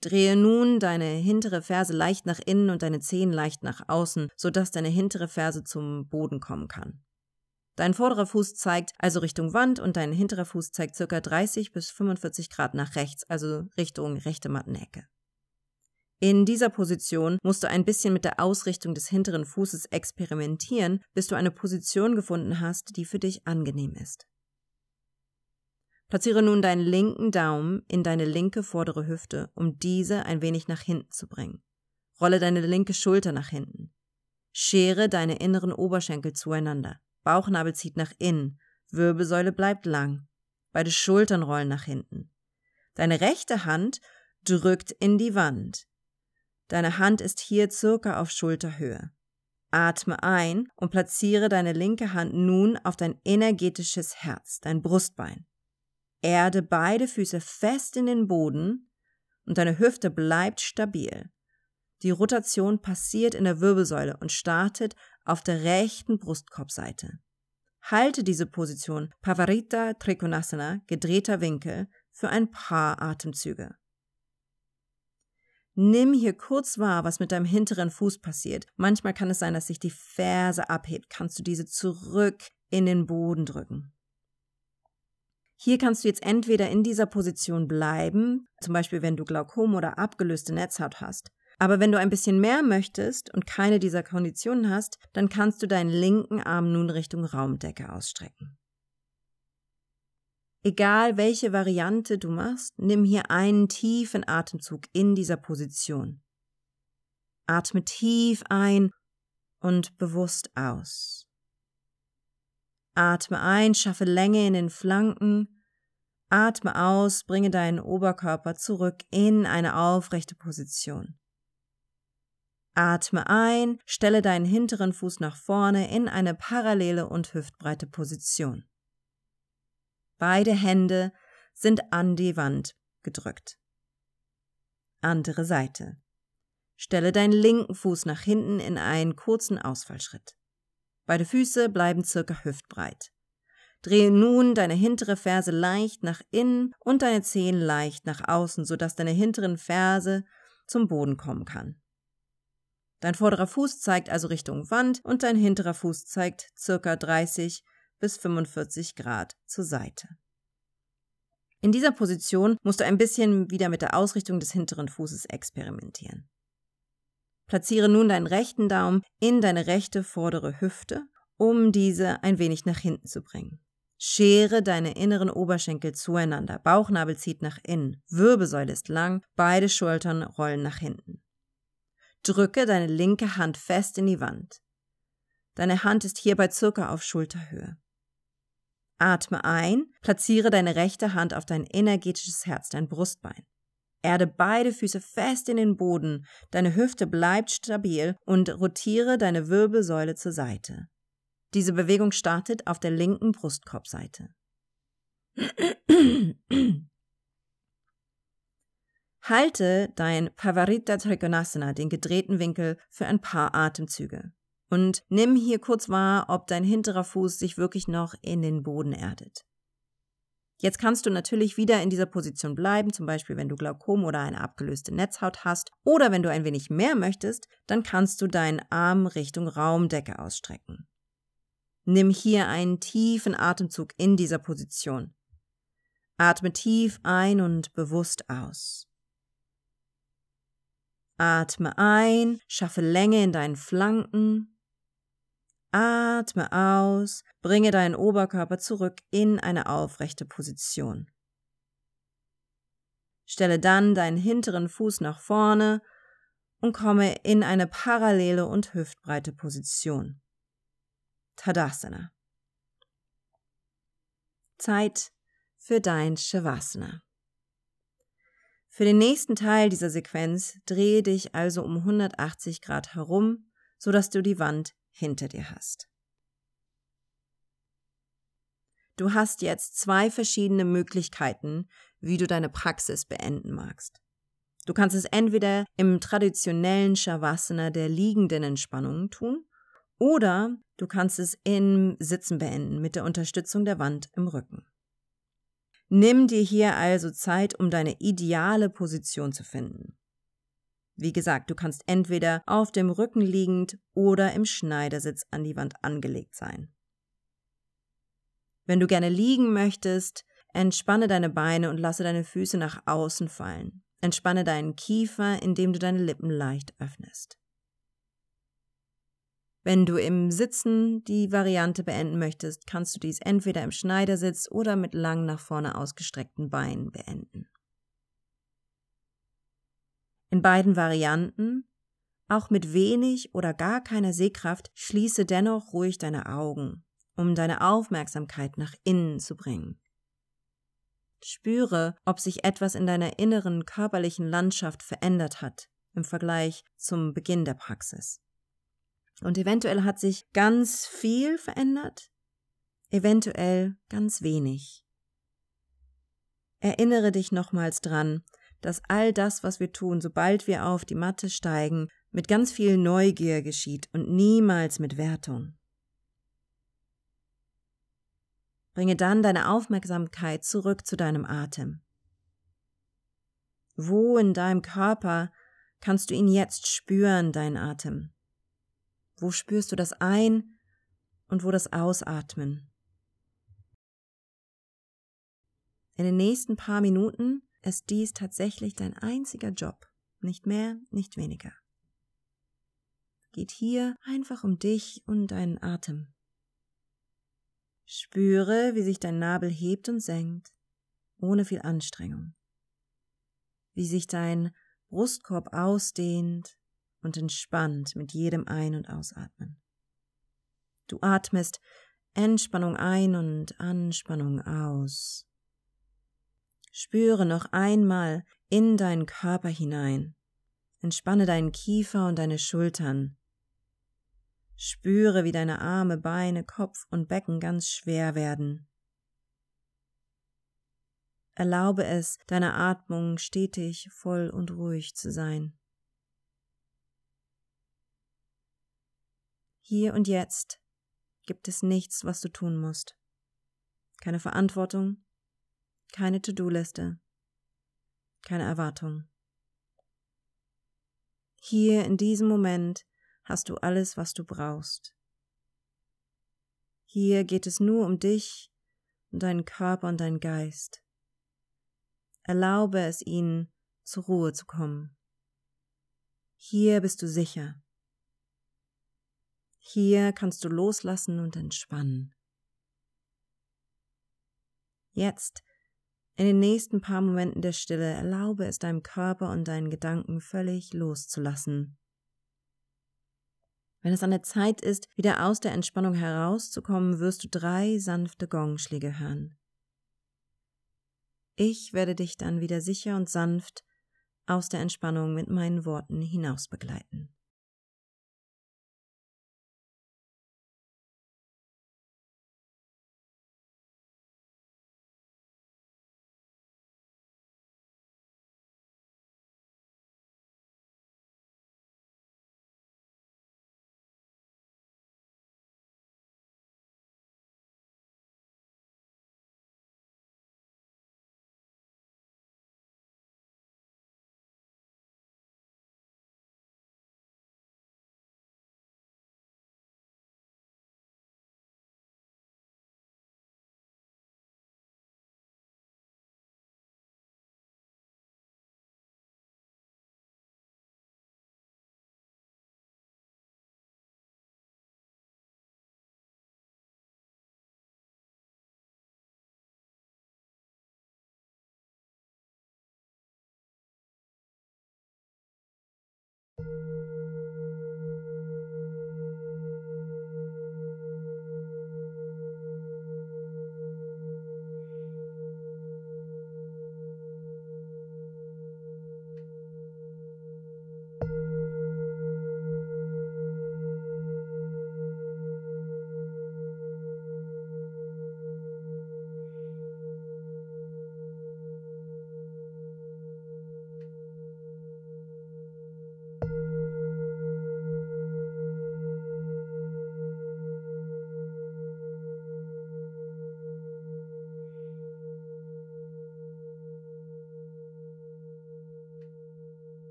Drehe 0.00 0.36
nun 0.36 0.78
deine 0.78 1.04
hintere 1.04 1.60
Ferse 1.60 1.92
leicht 1.92 2.24
nach 2.24 2.38
innen 2.44 2.70
und 2.70 2.82
deine 2.82 3.00
Zehen 3.00 3.32
leicht 3.32 3.64
nach 3.64 3.88
außen, 3.88 4.28
sodass 4.36 4.70
deine 4.70 4.88
hintere 4.88 5.26
Ferse 5.26 5.64
zum 5.64 6.08
Boden 6.08 6.38
kommen 6.40 6.68
kann. 6.68 7.02
Dein 7.74 7.94
vorderer 7.94 8.26
Fuß 8.26 8.54
zeigt 8.54 8.92
also 8.98 9.20
Richtung 9.20 9.54
Wand 9.54 9.78
und 9.78 9.96
dein 9.96 10.12
hinterer 10.12 10.44
Fuß 10.44 10.72
zeigt 10.72 10.96
ca. 10.96 11.20
30 11.20 11.72
bis 11.72 11.90
45 11.90 12.50
Grad 12.50 12.74
nach 12.74 12.96
rechts, 12.96 13.24
also 13.28 13.66
Richtung 13.76 14.16
rechte 14.16 14.48
Mattenecke. 14.48 15.06
In 16.20 16.44
dieser 16.44 16.70
Position 16.70 17.38
musst 17.44 17.62
du 17.62 17.68
ein 17.68 17.84
bisschen 17.84 18.12
mit 18.12 18.24
der 18.24 18.40
Ausrichtung 18.40 18.94
des 18.94 19.06
hinteren 19.08 19.44
Fußes 19.44 19.86
experimentieren, 19.86 21.04
bis 21.14 21.28
du 21.28 21.36
eine 21.36 21.52
Position 21.52 22.16
gefunden 22.16 22.58
hast, 22.58 22.96
die 22.96 23.04
für 23.04 23.20
dich 23.20 23.46
angenehm 23.46 23.94
ist. 23.94 24.26
Platziere 26.08 26.42
nun 26.42 26.62
deinen 26.62 26.80
linken 26.80 27.30
Daumen 27.30 27.82
in 27.86 28.02
deine 28.02 28.24
linke 28.24 28.62
vordere 28.62 29.06
Hüfte, 29.06 29.50
um 29.54 29.78
diese 29.78 30.24
ein 30.24 30.40
wenig 30.40 30.66
nach 30.66 30.80
hinten 30.80 31.10
zu 31.10 31.28
bringen. 31.28 31.62
Rolle 32.18 32.38
deine 32.40 32.60
linke 32.60 32.94
Schulter 32.94 33.32
nach 33.32 33.48
hinten. 33.48 33.92
Schere 34.52 35.08
deine 35.08 35.38
inneren 35.38 35.72
Oberschenkel 35.72 36.32
zueinander. 36.32 36.98
Bauchnabel 37.24 37.74
zieht 37.74 37.96
nach 37.96 38.12
innen. 38.18 38.58
Wirbelsäule 38.90 39.52
bleibt 39.52 39.84
lang. 39.84 40.26
Beide 40.72 40.90
Schultern 40.90 41.42
rollen 41.42 41.68
nach 41.68 41.84
hinten. 41.84 42.32
Deine 42.94 43.20
rechte 43.20 43.66
Hand 43.66 44.00
drückt 44.44 44.92
in 44.92 45.18
die 45.18 45.34
Wand. 45.34 45.86
Deine 46.68 46.98
Hand 46.98 47.20
ist 47.20 47.40
hier 47.40 47.70
circa 47.70 48.20
auf 48.20 48.30
Schulterhöhe. 48.30 49.10
Atme 49.70 50.22
ein 50.22 50.68
und 50.76 50.90
platziere 50.90 51.50
deine 51.50 51.74
linke 51.74 52.14
Hand 52.14 52.32
nun 52.32 52.78
auf 52.78 52.96
dein 52.96 53.20
energetisches 53.24 54.16
Herz, 54.22 54.60
dein 54.60 54.82
Brustbein. 54.82 55.46
Erde 56.22 56.62
beide 56.62 57.06
Füße 57.08 57.40
fest 57.40 57.96
in 57.96 58.06
den 58.06 58.28
Boden 58.28 58.90
und 59.46 59.58
deine 59.58 59.78
Hüfte 59.78 60.10
bleibt 60.10 60.60
stabil. 60.60 61.30
Die 62.02 62.10
Rotation 62.10 62.80
passiert 62.80 63.34
in 63.34 63.44
der 63.44 63.60
Wirbelsäule 63.60 64.16
und 64.18 64.30
startet 64.30 64.94
auf 65.24 65.42
der 65.42 65.64
rechten 65.64 66.18
Brustkorbseite. 66.18 67.18
Halte 67.82 68.22
diese 68.22 68.46
Position 68.46 69.12
Pavarita 69.22 69.94
Trikonasana, 69.94 70.80
gedrehter 70.86 71.40
Winkel, 71.40 71.88
für 72.12 72.28
ein 72.28 72.50
paar 72.50 73.00
Atemzüge. 73.00 73.76
Nimm 75.74 76.12
hier 76.12 76.36
kurz 76.36 76.78
wahr, 76.78 77.04
was 77.04 77.20
mit 77.20 77.30
deinem 77.30 77.44
hinteren 77.44 77.90
Fuß 77.90 78.18
passiert. 78.18 78.66
Manchmal 78.76 79.14
kann 79.14 79.30
es 79.30 79.38
sein, 79.38 79.54
dass 79.54 79.68
sich 79.68 79.78
die 79.78 79.92
Ferse 79.92 80.68
abhebt. 80.68 81.08
Kannst 81.08 81.38
du 81.38 81.44
diese 81.44 81.66
zurück 81.66 82.42
in 82.68 82.84
den 82.84 83.06
Boden 83.06 83.46
drücken. 83.46 83.92
Hier 85.60 85.76
kannst 85.76 86.04
du 86.04 86.08
jetzt 86.08 86.22
entweder 86.22 86.70
in 86.70 86.84
dieser 86.84 87.06
Position 87.06 87.66
bleiben, 87.66 88.46
zum 88.60 88.72
Beispiel 88.72 89.02
wenn 89.02 89.16
du 89.16 89.24
Glaukom 89.24 89.74
oder 89.74 89.98
abgelöste 89.98 90.54
Netzhaut 90.54 91.00
hast. 91.00 91.32
Aber 91.58 91.80
wenn 91.80 91.90
du 91.90 91.98
ein 91.98 92.10
bisschen 92.10 92.40
mehr 92.40 92.62
möchtest 92.62 93.34
und 93.34 93.44
keine 93.44 93.80
dieser 93.80 94.04
Konditionen 94.04 94.70
hast, 94.70 94.98
dann 95.12 95.28
kannst 95.28 95.60
du 95.60 95.66
deinen 95.66 95.90
linken 95.90 96.40
Arm 96.40 96.72
nun 96.72 96.90
Richtung 96.90 97.24
Raumdecke 97.24 97.92
ausstrecken. 97.92 98.56
Egal 100.62 101.16
welche 101.16 101.52
Variante 101.52 102.18
du 102.18 102.30
machst, 102.30 102.74
nimm 102.78 103.02
hier 103.02 103.32
einen 103.32 103.68
tiefen 103.68 104.26
Atemzug 104.28 104.84
in 104.92 105.16
dieser 105.16 105.36
Position. 105.36 106.22
Atme 107.46 107.84
tief 107.84 108.44
ein 108.48 108.92
und 109.60 109.98
bewusst 109.98 110.50
aus. 110.54 111.27
Atme 112.98 113.40
ein, 113.40 113.76
schaffe 113.76 114.04
Länge 114.04 114.44
in 114.44 114.54
den 114.54 114.70
Flanken. 114.70 115.62
Atme 116.30 116.74
aus, 116.74 117.22
bringe 117.22 117.48
deinen 117.48 117.78
Oberkörper 117.78 118.56
zurück 118.56 119.04
in 119.12 119.46
eine 119.46 119.76
aufrechte 119.76 120.34
Position. 120.34 121.16
Atme 122.74 123.28
ein, 123.28 123.78
stelle 123.86 124.20
deinen 124.20 124.44
hinteren 124.44 124.92
Fuß 124.92 125.20
nach 125.20 125.36
vorne 125.36 125.94
in 125.94 126.08
eine 126.08 126.34
parallele 126.34 127.08
und 127.08 127.34
hüftbreite 127.34 127.86
Position. 127.86 128.64
Beide 130.18 130.52
Hände 130.52 131.12
sind 131.54 131.92
an 131.92 132.16
die 132.16 132.36
Wand 132.36 132.76
gedrückt. 133.04 133.60
Andere 135.02 135.44
Seite. 135.44 136.02
Stelle 136.74 137.12
deinen 137.12 137.32
linken 137.32 137.76
Fuß 137.76 138.06
nach 138.06 138.22
hinten 138.22 138.58
in 138.58 138.76
einen 138.76 139.14
kurzen 139.14 139.56
Ausfallschritt. 139.56 140.37
Beide 141.08 141.24
Füße 141.24 141.70
bleiben 141.70 142.04
circa 142.04 142.44
hüftbreit. 142.44 143.12
Drehe 143.80 144.10
nun 144.10 144.54
deine 144.54 144.74
hintere 144.74 145.16
Ferse 145.16 145.52
leicht 145.52 146.02
nach 146.02 146.20
innen 146.30 146.74
und 146.80 147.00
deine 147.00 147.22
Zehen 147.22 147.58
leicht 147.58 148.04
nach 148.04 148.28
außen, 148.28 148.66
sodass 148.66 148.94
deine 148.94 149.12
hinteren 149.12 149.56
Ferse 149.56 150.24
zum 150.66 150.86
Boden 150.86 151.16
kommen 151.16 151.46
kann. 151.46 151.80
Dein 153.00 153.14
vorderer 153.14 153.46
Fuß 153.46 153.80
zeigt 153.80 154.10
also 154.10 154.28
Richtung 154.28 154.70
Wand 154.70 155.00
und 155.02 155.22
dein 155.22 155.36
hinterer 155.36 155.72
Fuß 155.72 156.04
zeigt 156.04 156.50
circa 156.54 156.94
30 156.94 157.64
bis 158.00 158.18
45 158.18 158.94
Grad 158.94 159.34
zur 159.46 159.64
Seite. 159.64 160.08
In 161.62 161.72
dieser 161.72 161.92
Position 161.92 162.58
musst 162.62 162.80
du 162.80 162.84
ein 162.84 162.98
bisschen 162.98 163.50
wieder 163.50 163.70
mit 163.70 163.80
der 163.80 163.96
Ausrichtung 163.96 164.40
des 164.40 164.52
hinteren 164.52 164.88
Fußes 164.88 165.24
experimentieren. 165.24 166.28
Platziere 167.48 167.88
nun 167.88 168.08
deinen 168.08 168.26
rechten 168.26 168.68
Daumen 168.68 169.02
in 169.18 169.40
deine 169.40 169.66
rechte 169.66 170.04
vordere 170.04 170.60
Hüfte, 170.60 171.06
um 171.36 171.72
diese 171.72 172.22
ein 172.22 172.38
wenig 172.38 172.66
nach 172.66 172.78
hinten 172.78 173.08
zu 173.08 173.22
bringen. 173.22 173.58
Schere 173.96 174.62
deine 174.62 174.94
inneren 174.94 175.28
Oberschenkel 175.28 175.92
zueinander, 175.92 176.60
Bauchnabel 176.60 177.16
zieht 177.16 177.42
nach 177.42 177.58
innen, 177.64 178.00
Wirbelsäule 178.08 178.72
ist 178.72 178.88
lang, 178.88 179.24
beide 179.34 179.68
Schultern 179.68 180.22
rollen 180.22 180.62
nach 180.62 180.76
hinten. 180.76 181.20
Drücke 182.22 182.64
deine 182.64 182.86
linke 182.86 183.36
Hand 183.36 183.56
fest 183.56 183.98
in 183.98 184.06
die 184.06 184.20
Wand. 184.20 184.60
Deine 185.54 185.82
Hand 185.82 186.04
ist 186.04 186.18
hierbei 186.18 186.50
circa 186.50 186.90
auf 186.90 187.02
Schulterhöhe. 187.02 187.76
Atme 188.98 189.44
ein, 189.44 189.86
platziere 190.02 190.50
deine 190.50 190.76
rechte 190.76 191.14
Hand 191.14 191.34
auf 191.34 191.46
dein 191.46 191.64
energetisches 191.64 192.46
Herz, 192.46 192.68
dein 192.68 192.88
Brustbein. 192.88 193.44
Erde 194.02 194.26
beide 194.26 194.72
Füße 194.72 195.00
fest 195.00 195.48
in 195.48 195.56
den 195.56 195.76
Boden, 195.76 196.26
deine 196.50 196.74
Hüfte 196.74 197.06
bleibt 197.06 197.50
stabil 197.50 198.16
und 198.24 198.48
rotiere 198.60 199.18
deine 199.18 199.48
Wirbelsäule 199.48 200.14
zur 200.14 200.32
Seite. 200.32 200.88
Diese 201.54 201.72
Bewegung 201.72 202.12
startet 202.12 202.66
auf 202.66 202.78
der 202.78 202.90
linken 202.90 203.32
Brustkorbseite. 203.32 204.28
Halte 209.22 209.92
dein 209.96 210.30
Pavarita 210.36 210.96
Trikonasana, 210.96 211.72
den 211.72 211.88
gedrehten 211.88 212.38
Winkel, 212.38 212.78
für 212.90 213.06
ein 213.06 213.20
paar 213.20 213.54
Atemzüge. 213.54 214.32
Und 214.70 215.02
nimm 215.08 215.36
hier 215.36 215.58
kurz 215.58 215.88
wahr, 215.88 216.26
ob 216.28 216.46
dein 216.46 216.64
hinterer 216.64 217.04
Fuß 217.04 217.38
sich 217.38 217.56
wirklich 217.56 217.88
noch 217.88 218.14
in 218.20 218.42
den 218.42 218.62
Boden 218.62 218.92
erdet. 218.92 219.47
Jetzt 220.60 220.78
kannst 220.78 221.06
du 221.06 221.10
natürlich 221.10 221.56
wieder 221.56 221.80
in 221.82 221.90
dieser 221.90 222.06
Position 222.06 222.56
bleiben, 222.56 222.92
zum 222.92 223.06
Beispiel 223.06 223.36
wenn 223.36 223.48
du 223.48 223.54
Glaukom 223.54 224.04
oder 224.04 224.18
eine 224.18 224.40
abgelöste 224.40 224.92
Netzhaut 224.92 225.44
hast. 225.44 225.70
Oder 225.84 226.10
wenn 226.10 226.24
du 226.24 226.30
ein 226.30 226.44
wenig 226.44 226.68
mehr 226.68 226.96
möchtest, 226.96 227.48
dann 227.66 227.84
kannst 227.84 228.20
du 228.20 228.26
deinen 228.26 228.60
Arm 228.68 229.06
Richtung 229.06 229.46
Raumdecke 229.46 230.18
ausstrecken. 230.18 230.88
Nimm 231.84 232.10
hier 232.10 232.48
einen 232.48 232.80
tiefen 232.80 233.36
Atemzug 233.36 233.94
in 233.96 234.16
dieser 234.16 234.38
Position. 234.38 235.14
Atme 236.16 236.52
tief 236.52 236.98
ein 237.04 237.40
und 237.40 237.72
bewusst 237.74 238.28
aus. 238.28 238.88
Atme 241.18 241.78
ein, 241.78 242.40
schaffe 242.48 242.80
Länge 242.80 243.22
in 243.22 243.32
deinen 243.32 243.56
Flanken 243.56 244.57
Atme 245.70 246.50
aus, 246.52 247.24
bringe 247.42 247.70
deinen 247.70 247.94
Oberkörper 247.94 248.58
zurück 248.58 249.00
in 249.10 249.38
eine 249.38 249.68
aufrechte 249.68 250.24
Position. 250.24 251.10
Stelle 253.26 253.58
dann 253.58 253.94
deinen 253.94 254.16
hinteren 254.16 254.68
Fuß 254.68 255.00
nach 255.02 255.20
vorne 255.20 255.82
und 256.60 256.72
komme 256.72 257.16
in 257.22 257.42
eine 257.42 257.66
parallele 257.66 258.46
und 258.46 258.72
hüftbreite 258.72 259.32
Position. 259.32 260.20
Tadasana. 261.36 262.10
Zeit 264.56 265.12
für 265.56 265.80
dein 265.80 266.16
Shavasana. 266.16 267.02
Für 268.68 268.84
den 268.84 268.98
nächsten 268.98 269.36
Teil 269.36 269.68
dieser 269.68 269.90
Sequenz 269.90 270.58
drehe 270.64 271.02
dich 271.02 271.34
also 271.34 271.62
um 271.62 271.78
180 271.78 272.62
Grad 272.62 272.94
herum, 272.94 273.50
sodass 273.76 274.08
du 274.08 274.22
die 274.22 274.38
Wand 274.38 274.74
hinter 274.98 275.28
dir 275.28 275.50
hast. 275.50 275.88
Du 278.96 279.14
hast 279.14 279.42
jetzt 279.42 279.78
zwei 279.78 280.10
verschiedene 280.10 280.64
Möglichkeiten, 280.64 281.68
wie 282.00 282.16
du 282.16 282.26
deine 282.26 282.48
Praxis 282.48 283.04
beenden 283.04 283.52
magst. 283.52 284.00
Du 284.66 284.74
kannst 284.74 284.96
es 284.96 285.04
entweder 285.04 285.64
im 285.76 286.00
traditionellen 286.00 286.96
Shavasana 286.96 287.70
der 287.70 287.88
liegenden 287.88 288.42
Entspannung 288.42 289.08
tun 289.08 289.46
oder 289.98 290.56
du 290.76 290.86
kannst 290.86 291.18
es 291.18 291.38
im 291.44 291.96
Sitzen 292.00 292.38
beenden 292.38 292.80
mit 292.80 292.96
der 292.96 293.04
Unterstützung 293.04 293.64
der 293.64 293.78
Wand 293.78 294.10
im 294.14 294.26
Rücken. 294.28 294.66
Nimm 295.88 296.26
dir 296.26 296.42
hier 296.42 296.76
also 296.76 297.10
Zeit, 297.10 297.58
um 297.58 297.70
deine 297.70 297.96
ideale 297.98 298.68
Position 298.68 299.32
zu 299.32 299.42
finden. 299.42 299.96
Wie 301.00 301.12
gesagt, 301.12 301.48
du 301.48 301.54
kannst 301.54 301.84
entweder 301.86 302.42
auf 302.46 302.72
dem 302.72 302.90
Rücken 302.90 303.20
liegend 303.20 303.78
oder 303.94 304.32
im 304.32 304.44
Schneidersitz 304.44 305.24
an 305.30 305.44
die 305.44 305.54
Wand 305.54 305.74
angelegt 305.82 306.34
sein. 306.34 306.74
Wenn 308.66 308.80
du 308.80 308.88
gerne 308.88 309.08
liegen 309.08 309.52
möchtest, 309.52 310.24
entspanne 310.52 311.06
deine 311.06 311.30
Beine 311.30 311.70
und 311.70 311.78
lasse 311.78 312.02
deine 312.02 312.24
Füße 312.24 312.58
nach 312.58 312.82
außen 312.86 313.28
fallen. 313.28 313.84
Entspanne 314.00 314.42
deinen 314.42 314.74
Kiefer, 314.74 315.40
indem 315.40 315.72
du 315.72 315.78
deine 315.78 316.02
Lippen 316.02 316.30
leicht 316.30 316.74
öffnest. 316.80 317.38
Wenn 319.62 319.86
du 319.86 319.98
im 319.98 320.32
Sitzen 320.32 321.04
die 321.04 321.30
Variante 321.30 321.84
beenden 321.84 322.18
möchtest, 322.18 322.66
kannst 322.66 322.96
du 322.96 323.00
dies 323.00 323.20
entweder 323.20 323.62
im 323.62 323.70
Schneidersitz 323.70 324.48
oder 324.50 324.74
mit 324.74 324.94
lang 324.94 325.26
nach 325.26 325.38
vorne 325.38 325.78
ausgestreckten 325.78 326.50
Beinen 326.50 326.90
beenden. 326.90 327.46
In 330.30 330.42
beiden 330.42 330.76
Varianten, 330.76 331.68
auch 332.28 332.50
mit 332.50 332.72
wenig 332.72 333.34
oder 333.34 333.54
gar 333.54 333.82
keiner 333.82 334.12
Sehkraft, 334.12 334.70
schließe 334.74 335.24
dennoch 335.24 335.72
ruhig 335.72 335.98
deine 335.98 336.26
Augen, 336.26 336.84
um 337.16 337.34
deine 337.34 337.62
Aufmerksamkeit 337.62 338.58
nach 338.58 338.74
innen 338.84 339.18
zu 339.18 339.36
bringen. 339.36 339.80
Spüre, 341.22 341.96
ob 342.04 342.20
sich 342.20 342.44
etwas 342.44 342.74
in 342.74 342.86
deiner 342.86 343.18
inneren 343.18 343.64
körperlichen 343.64 344.28
Landschaft 344.28 344.82
verändert 344.82 345.42
hat 345.42 345.68
im 345.94 346.04
Vergleich 346.04 346.64
zum 346.76 347.12
Beginn 347.12 347.44
der 347.44 347.54
Praxis. 347.54 348.20
Und 349.22 349.36
eventuell 349.36 349.82
hat 349.82 349.98
sich 349.98 350.30
ganz 350.32 350.86
viel 350.86 351.38
verändert, 351.38 352.12
eventuell 352.90 353.76
ganz 353.88 354.22
wenig. 354.22 354.84
Erinnere 356.60 357.10
dich 357.10 357.32
nochmals 357.32 357.80
dran, 357.80 358.22
dass 358.60 358.82
all 358.88 359.12
das, 359.12 359.42
was 359.42 359.60
wir 359.60 359.72
tun, 359.72 360.00
sobald 360.00 360.46
wir 360.46 360.66
auf 360.66 360.84
die 360.84 360.94
Matte 360.94 361.30
steigen, 361.30 361.88
mit 362.10 362.28
ganz 362.28 362.52
viel 362.52 362.76
Neugier 362.76 363.42
geschieht 363.42 363.88
und 363.92 364.10
niemals 364.10 364.78
mit 364.78 364.96
Wertung. 364.96 365.54
Bringe 368.74 368.96
dann 368.96 369.22
deine 369.22 369.50
Aufmerksamkeit 369.50 370.44
zurück 370.44 370.86
zu 370.86 370.96
deinem 370.96 371.24
Atem. 371.24 371.82
Wo 373.76 374.18
in 374.18 374.34
deinem 374.34 374.62
Körper 374.62 375.32
kannst 375.80 376.10
du 376.10 376.14
ihn 376.14 376.28
jetzt 376.28 376.66
spüren, 376.68 377.32
dein 377.32 377.56
Atem? 377.56 378.12
Wo 379.16 379.30
spürst 379.30 379.72
du 379.72 379.76
das 379.76 379.92
Ein- 379.92 380.58
und 381.28 381.44
wo 381.44 381.50
das 381.50 381.72
Ausatmen? 381.72 382.70
In 385.96 386.04
den 386.04 386.16
nächsten 386.16 386.56
paar 386.56 386.80
Minuten 386.80 387.42
ist 387.62 387.90
dies 387.90 388.12
tatsächlich 388.12 388.74
dein 388.74 388.96
einziger 388.96 389.50
Job, 389.50 389.88
nicht 390.20 390.46
mehr, 390.46 390.76
nicht 390.90 391.16
weniger. 391.16 391.52
Geht 393.32 393.50
hier 393.50 393.96
einfach 394.02 394.44
um 394.44 394.58
dich 394.58 395.02
und 395.06 395.28
deinen 395.28 395.62
Atem. 395.62 396.12
Spüre, 397.84 398.74
wie 398.74 398.82
sich 398.82 399.00
dein 399.00 399.18
Nabel 399.18 399.50
hebt 399.50 399.88
und 399.88 400.00
senkt, 400.00 400.52
ohne 401.20 401.44
viel 401.44 401.62
Anstrengung. 401.62 402.34
Wie 403.74 403.86
sich 403.86 404.06
dein 404.06 404.54
Brustkorb 404.88 405.52
ausdehnt 405.52 406.58
und 407.02 407.16
entspannt 407.16 407.96
mit 407.96 408.12
jedem 408.12 408.46
Ein- 408.46 408.74
und 408.74 408.88
Ausatmen. 408.88 409.60
Du 410.86 410.98
atmest 411.00 411.60
Entspannung 412.14 412.76
ein 412.76 413.14
und 413.14 413.60
Anspannung 413.60 414.40
aus. 414.40 415.26
Spüre 416.72 417.26
noch 417.26 417.46
einmal 417.52 418.24
in 418.48 418.76
deinen 418.76 419.06
Körper 419.06 419.48
hinein. 419.48 420.14
Entspanne 420.80 421.26
deinen 421.26 421.52
Kiefer 421.52 422.06
und 422.06 422.18
deine 422.18 422.38
Schultern. 422.38 423.16
Spüre, 424.56 425.24
wie 425.24 425.32
deine 425.32 425.60
Arme, 425.60 425.98
Beine, 425.98 426.44
Kopf 426.44 426.86
und 426.90 427.08
Becken 427.08 427.40
ganz 427.40 427.68
schwer 427.68 428.14
werden. 428.14 428.68
Erlaube 431.34 431.84
es, 431.84 432.18
deiner 432.26 432.54
Atmung 432.54 433.18
stetig, 433.18 433.88
voll 433.92 434.28
und 434.28 434.50
ruhig 434.50 434.96
zu 434.96 435.12
sein. 435.12 435.56
Hier 439.60 439.94
und 439.94 440.08
jetzt 440.08 440.60
gibt 441.26 441.46
es 441.46 441.62
nichts, 441.62 442.04
was 442.04 442.20
du 442.20 442.28
tun 442.28 442.58
musst. 442.58 442.96
Keine 444.00 444.18
Verantwortung, 444.18 445.04
keine 445.92 446.20
To-Do-Liste. 446.20 446.98
Keine 448.22 448.44
Erwartung. 448.44 449.08
Hier 451.40 451.84
in 451.84 451.96
diesem 451.96 452.28
Moment 452.28 452.86
hast 453.24 453.48
du 453.48 453.56
alles, 453.56 453.96
was 453.96 454.12
du 454.12 454.24
brauchst. 454.24 454.94
Hier 456.84 457.24
geht 457.24 457.46
es 457.46 457.60
nur 457.60 457.86
um 457.86 457.98
dich 457.98 458.50
und 459.10 459.22
deinen 459.22 459.44
Körper 459.44 459.88
und 459.88 459.98
deinen 460.00 460.20
Geist. 460.20 460.82
Erlaube 462.22 462.80
es 462.80 463.02
ihnen, 463.02 463.52
zur 463.84 464.04
Ruhe 464.04 464.32
zu 464.32 464.44
kommen. 464.44 464.96
Hier 466.36 466.80
bist 466.80 467.00
du 467.02 467.08
sicher. 467.08 467.60
Hier 469.58 470.12
kannst 470.12 470.44
du 470.44 470.48
loslassen 470.48 471.20
und 471.20 471.36
entspannen. 471.36 472.14
Jetzt 474.92 475.42
in 476.18 476.26
den 476.26 476.40
nächsten 476.40 476.80
paar 476.80 477.00
Momenten 477.00 477.42
der 477.42 477.52
Stille 477.52 477.92
erlaube 477.92 478.44
es 478.44 478.58
deinem 478.58 478.82
Körper 478.82 479.30
und 479.30 479.46
deinen 479.46 479.70
Gedanken 479.70 480.20
völlig 480.20 480.74
loszulassen. 480.74 481.78
Wenn 483.82 483.92
es 483.92 484.02
an 484.02 484.10
der 484.10 484.24
Zeit 484.24 484.60
ist, 484.60 484.88
wieder 484.96 485.24
aus 485.24 485.38
der 485.38 485.52
Entspannung 485.52 485.94
herauszukommen, 485.94 486.98
wirst 486.98 487.22
du 487.22 487.28
drei 487.28 487.78
sanfte 487.78 488.26
Gongschläge 488.26 488.98
hören. 488.98 489.38
Ich 491.36 491.72
werde 491.72 491.94
dich 491.94 492.16
dann 492.16 492.40
wieder 492.40 492.60
sicher 492.60 492.96
und 492.96 493.08
sanft 493.08 493.62
aus 494.26 494.48
der 494.48 494.58
Entspannung 494.58 495.14
mit 495.14 495.30
meinen 495.30 495.64
Worten 495.64 496.00
hinaus 496.00 496.48
begleiten. 496.48 497.14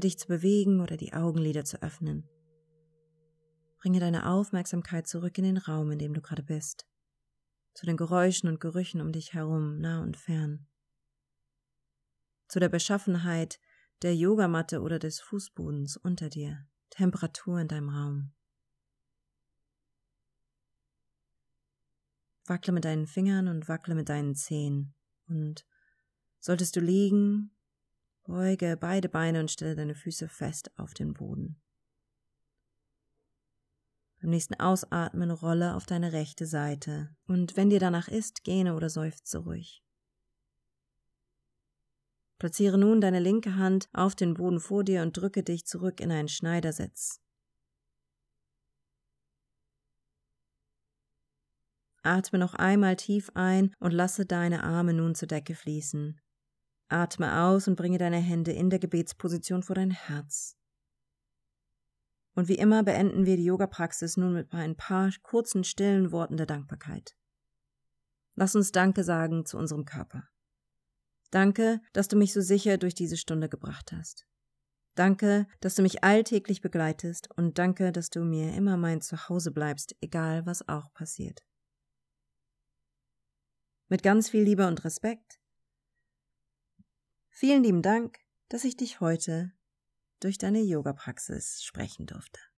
Dich 0.00 0.18
zu 0.18 0.28
bewegen 0.28 0.80
oder 0.80 0.96
die 0.96 1.12
Augenlider 1.12 1.64
zu 1.64 1.82
öffnen, 1.82 2.28
bringe 3.78 4.00
deine 4.00 4.26
Aufmerksamkeit 4.26 5.06
zurück 5.06 5.38
in 5.38 5.44
den 5.44 5.56
Raum, 5.56 5.90
in 5.90 5.98
dem 5.98 6.14
du 6.14 6.20
gerade 6.20 6.42
bist, 6.42 6.86
zu 7.74 7.86
den 7.86 7.96
Geräuschen 7.96 8.48
und 8.48 8.60
Gerüchen 8.60 9.00
um 9.00 9.12
dich 9.12 9.32
herum, 9.32 9.80
nah 9.80 10.02
und 10.02 10.16
fern, 10.16 10.66
zu 12.48 12.60
der 12.60 12.68
Beschaffenheit 12.68 13.60
der 14.02 14.14
Yogamatte 14.16 14.80
oder 14.80 14.98
des 14.98 15.20
Fußbodens 15.20 15.96
unter 15.96 16.28
dir, 16.28 16.66
Temperatur 16.90 17.60
in 17.60 17.68
deinem 17.68 17.90
Raum. 17.90 18.32
Wackle 22.46 22.72
mit 22.72 22.84
deinen 22.84 23.06
Fingern 23.06 23.46
und 23.46 23.68
wackle 23.68 23.94
mit 23.94 24.08
deinen 24.08 24.34
Zehen. 24.34 24.94
Und 25.28 25.64
solltest 26.40 26.74
du 26.74 26.80
liegen, 26.80 27.52
beuge 28.24 28.76
beide 28.76 29.08
Beine 29.08 29.40
und 29.40 29.50
stelle 29.50 29.76
deine 29.76 29.94
Füße 29.94 30.28
fest 30.28 30.70
auf 30.76 30.94
den 30.94 31.14
Boden. 31.14 31.60
Beim 34.20 34.30
nächsten 34.30 34.54
Ausatmen 34.54 35.30
rolle 35.30 35.74
auf 35.74 35.86
deine 35.86 36.12
rechte 36.12 36.46
Seite 36.46 37.14
und 37.26 37.56
wenn 37.56 37.70
dir 37.70 37.80
danach 37.80 38.08
ist, 38.08 38.44
gähne 38.44 38.74
oder 38.74 38.90
seufze 38.90 39.38
ruhig. 39.38 39.82
Platziere 42.38 42.78
nun 42.78 43.00
deine 43.00 43.20
linke 43.20 43.56
Hand 43.56 43.88
auf 43.92 44.14
den 44.14 44.34
Boden 44.34 44.60
vor 44.60 44.84
dir 44.84 45.02
und 45.02 45.16
drücke 45.16 45.42
dich 45.42 45.66
zurück 45.66 46.00
in 46.00 46.10
einen 46.10 46.28
Schneidersitz. 46.28 47.20
Atme 52.02 52.38
noch 52.38 52.54
einmal 52.54 52.96
tief 52.96 53.30
ein 53.34 53.74
und 53.78 53.92
lasse 53.92 54.24
deine 54.24 54.64
Arme 54.64 54.94
nun 54.94 55.14
zur 55.14 55.28
Decke 55.28 55.54
fließen. 55.54 56.18
Atme 56.92 57.42
aus 57.42 57.68
und 57.68 57.76
bringe 57.76 57.98
deine 57.98 58.18
Hände 58.18 58.52
in 58.52 58.70
der 58.70 58.78
Gebetsposition 58.78 59.62
vor 59.62 59.74
dein 59.74 59.90
Herz. 59.90 60.56
Und 62.34 62.48
wie 62.48 62.58
immer 62.58 62.82
beenden 62.82 63.26
wir 63.26 63.36
die 63.36 63.44
Yoga-Praxis 63.44 64.16
nun 64.16 64.34
mit 64.34 64.52
ein 64.52 64.76
paar 64.76 65.10
kurzen, 65.22 65.64
stillen 65.64 66.12
Worten 66.12 66.36
der 66.36 66.46
Dankbarkeit. 66.46 67.16
Lass 68.36 68.54
uns 68.54 68.72
Danke 68.72 69.04
sagen 69.04 69.44
zu 69.44 69.58
unserem 69.58 69.84
Körper. 69.84 70.28
Danke, 71.30 71.80
dass 71.92 72.08
du 72.08 72.16
mich 72.16 72.32
so 72.32 72.40
sicher 72.40 72.78
durch 72.78 72.94
diese 72.94 73.16
Stunde 73.16 73.48
gebracht 73.48 73.92
hast. 73.92 74.26
Danke, 74.94 75.46
dass 75.60 75.76
du 75.76 75.82
mich 75.82 76.02
alltäglich 76.02 76.60
begleitest 76.60 77.30
und 77.36 77.58
danke, 77.58 77.92
dass 77.92 78.10
du 78.10 78.20
mir 78.20 78.54
immer 78.54 78.76
mein 78.76 79.00
Zuhause 79.00 79.52
bleibst, 79.52 79.94
egal 80.00 80.46
was 80.46 80.68
auch 80.68 80.92
passiert. 80.92 81.40
Mit 83.88 84.02
ganz 84.02 84.28
viel 84.28 84.42
Liebe 84.42 84.66
und 84.66 84.84
Respekt. 84.84 85.39
Vielen 87.30 87.62
lieben 87.62 87.82
Dank, 87.82 88.18
dass 88.48 88.64
ich 88.64 88.76
dich 88.76 89.00
heute 89.00 89.52
durch 90.20 90.36
deine 90.36 90.60
Yoga-Praxis 90.60 91.62
sprechen 91.62 92.06
durfte. 92.06 92.40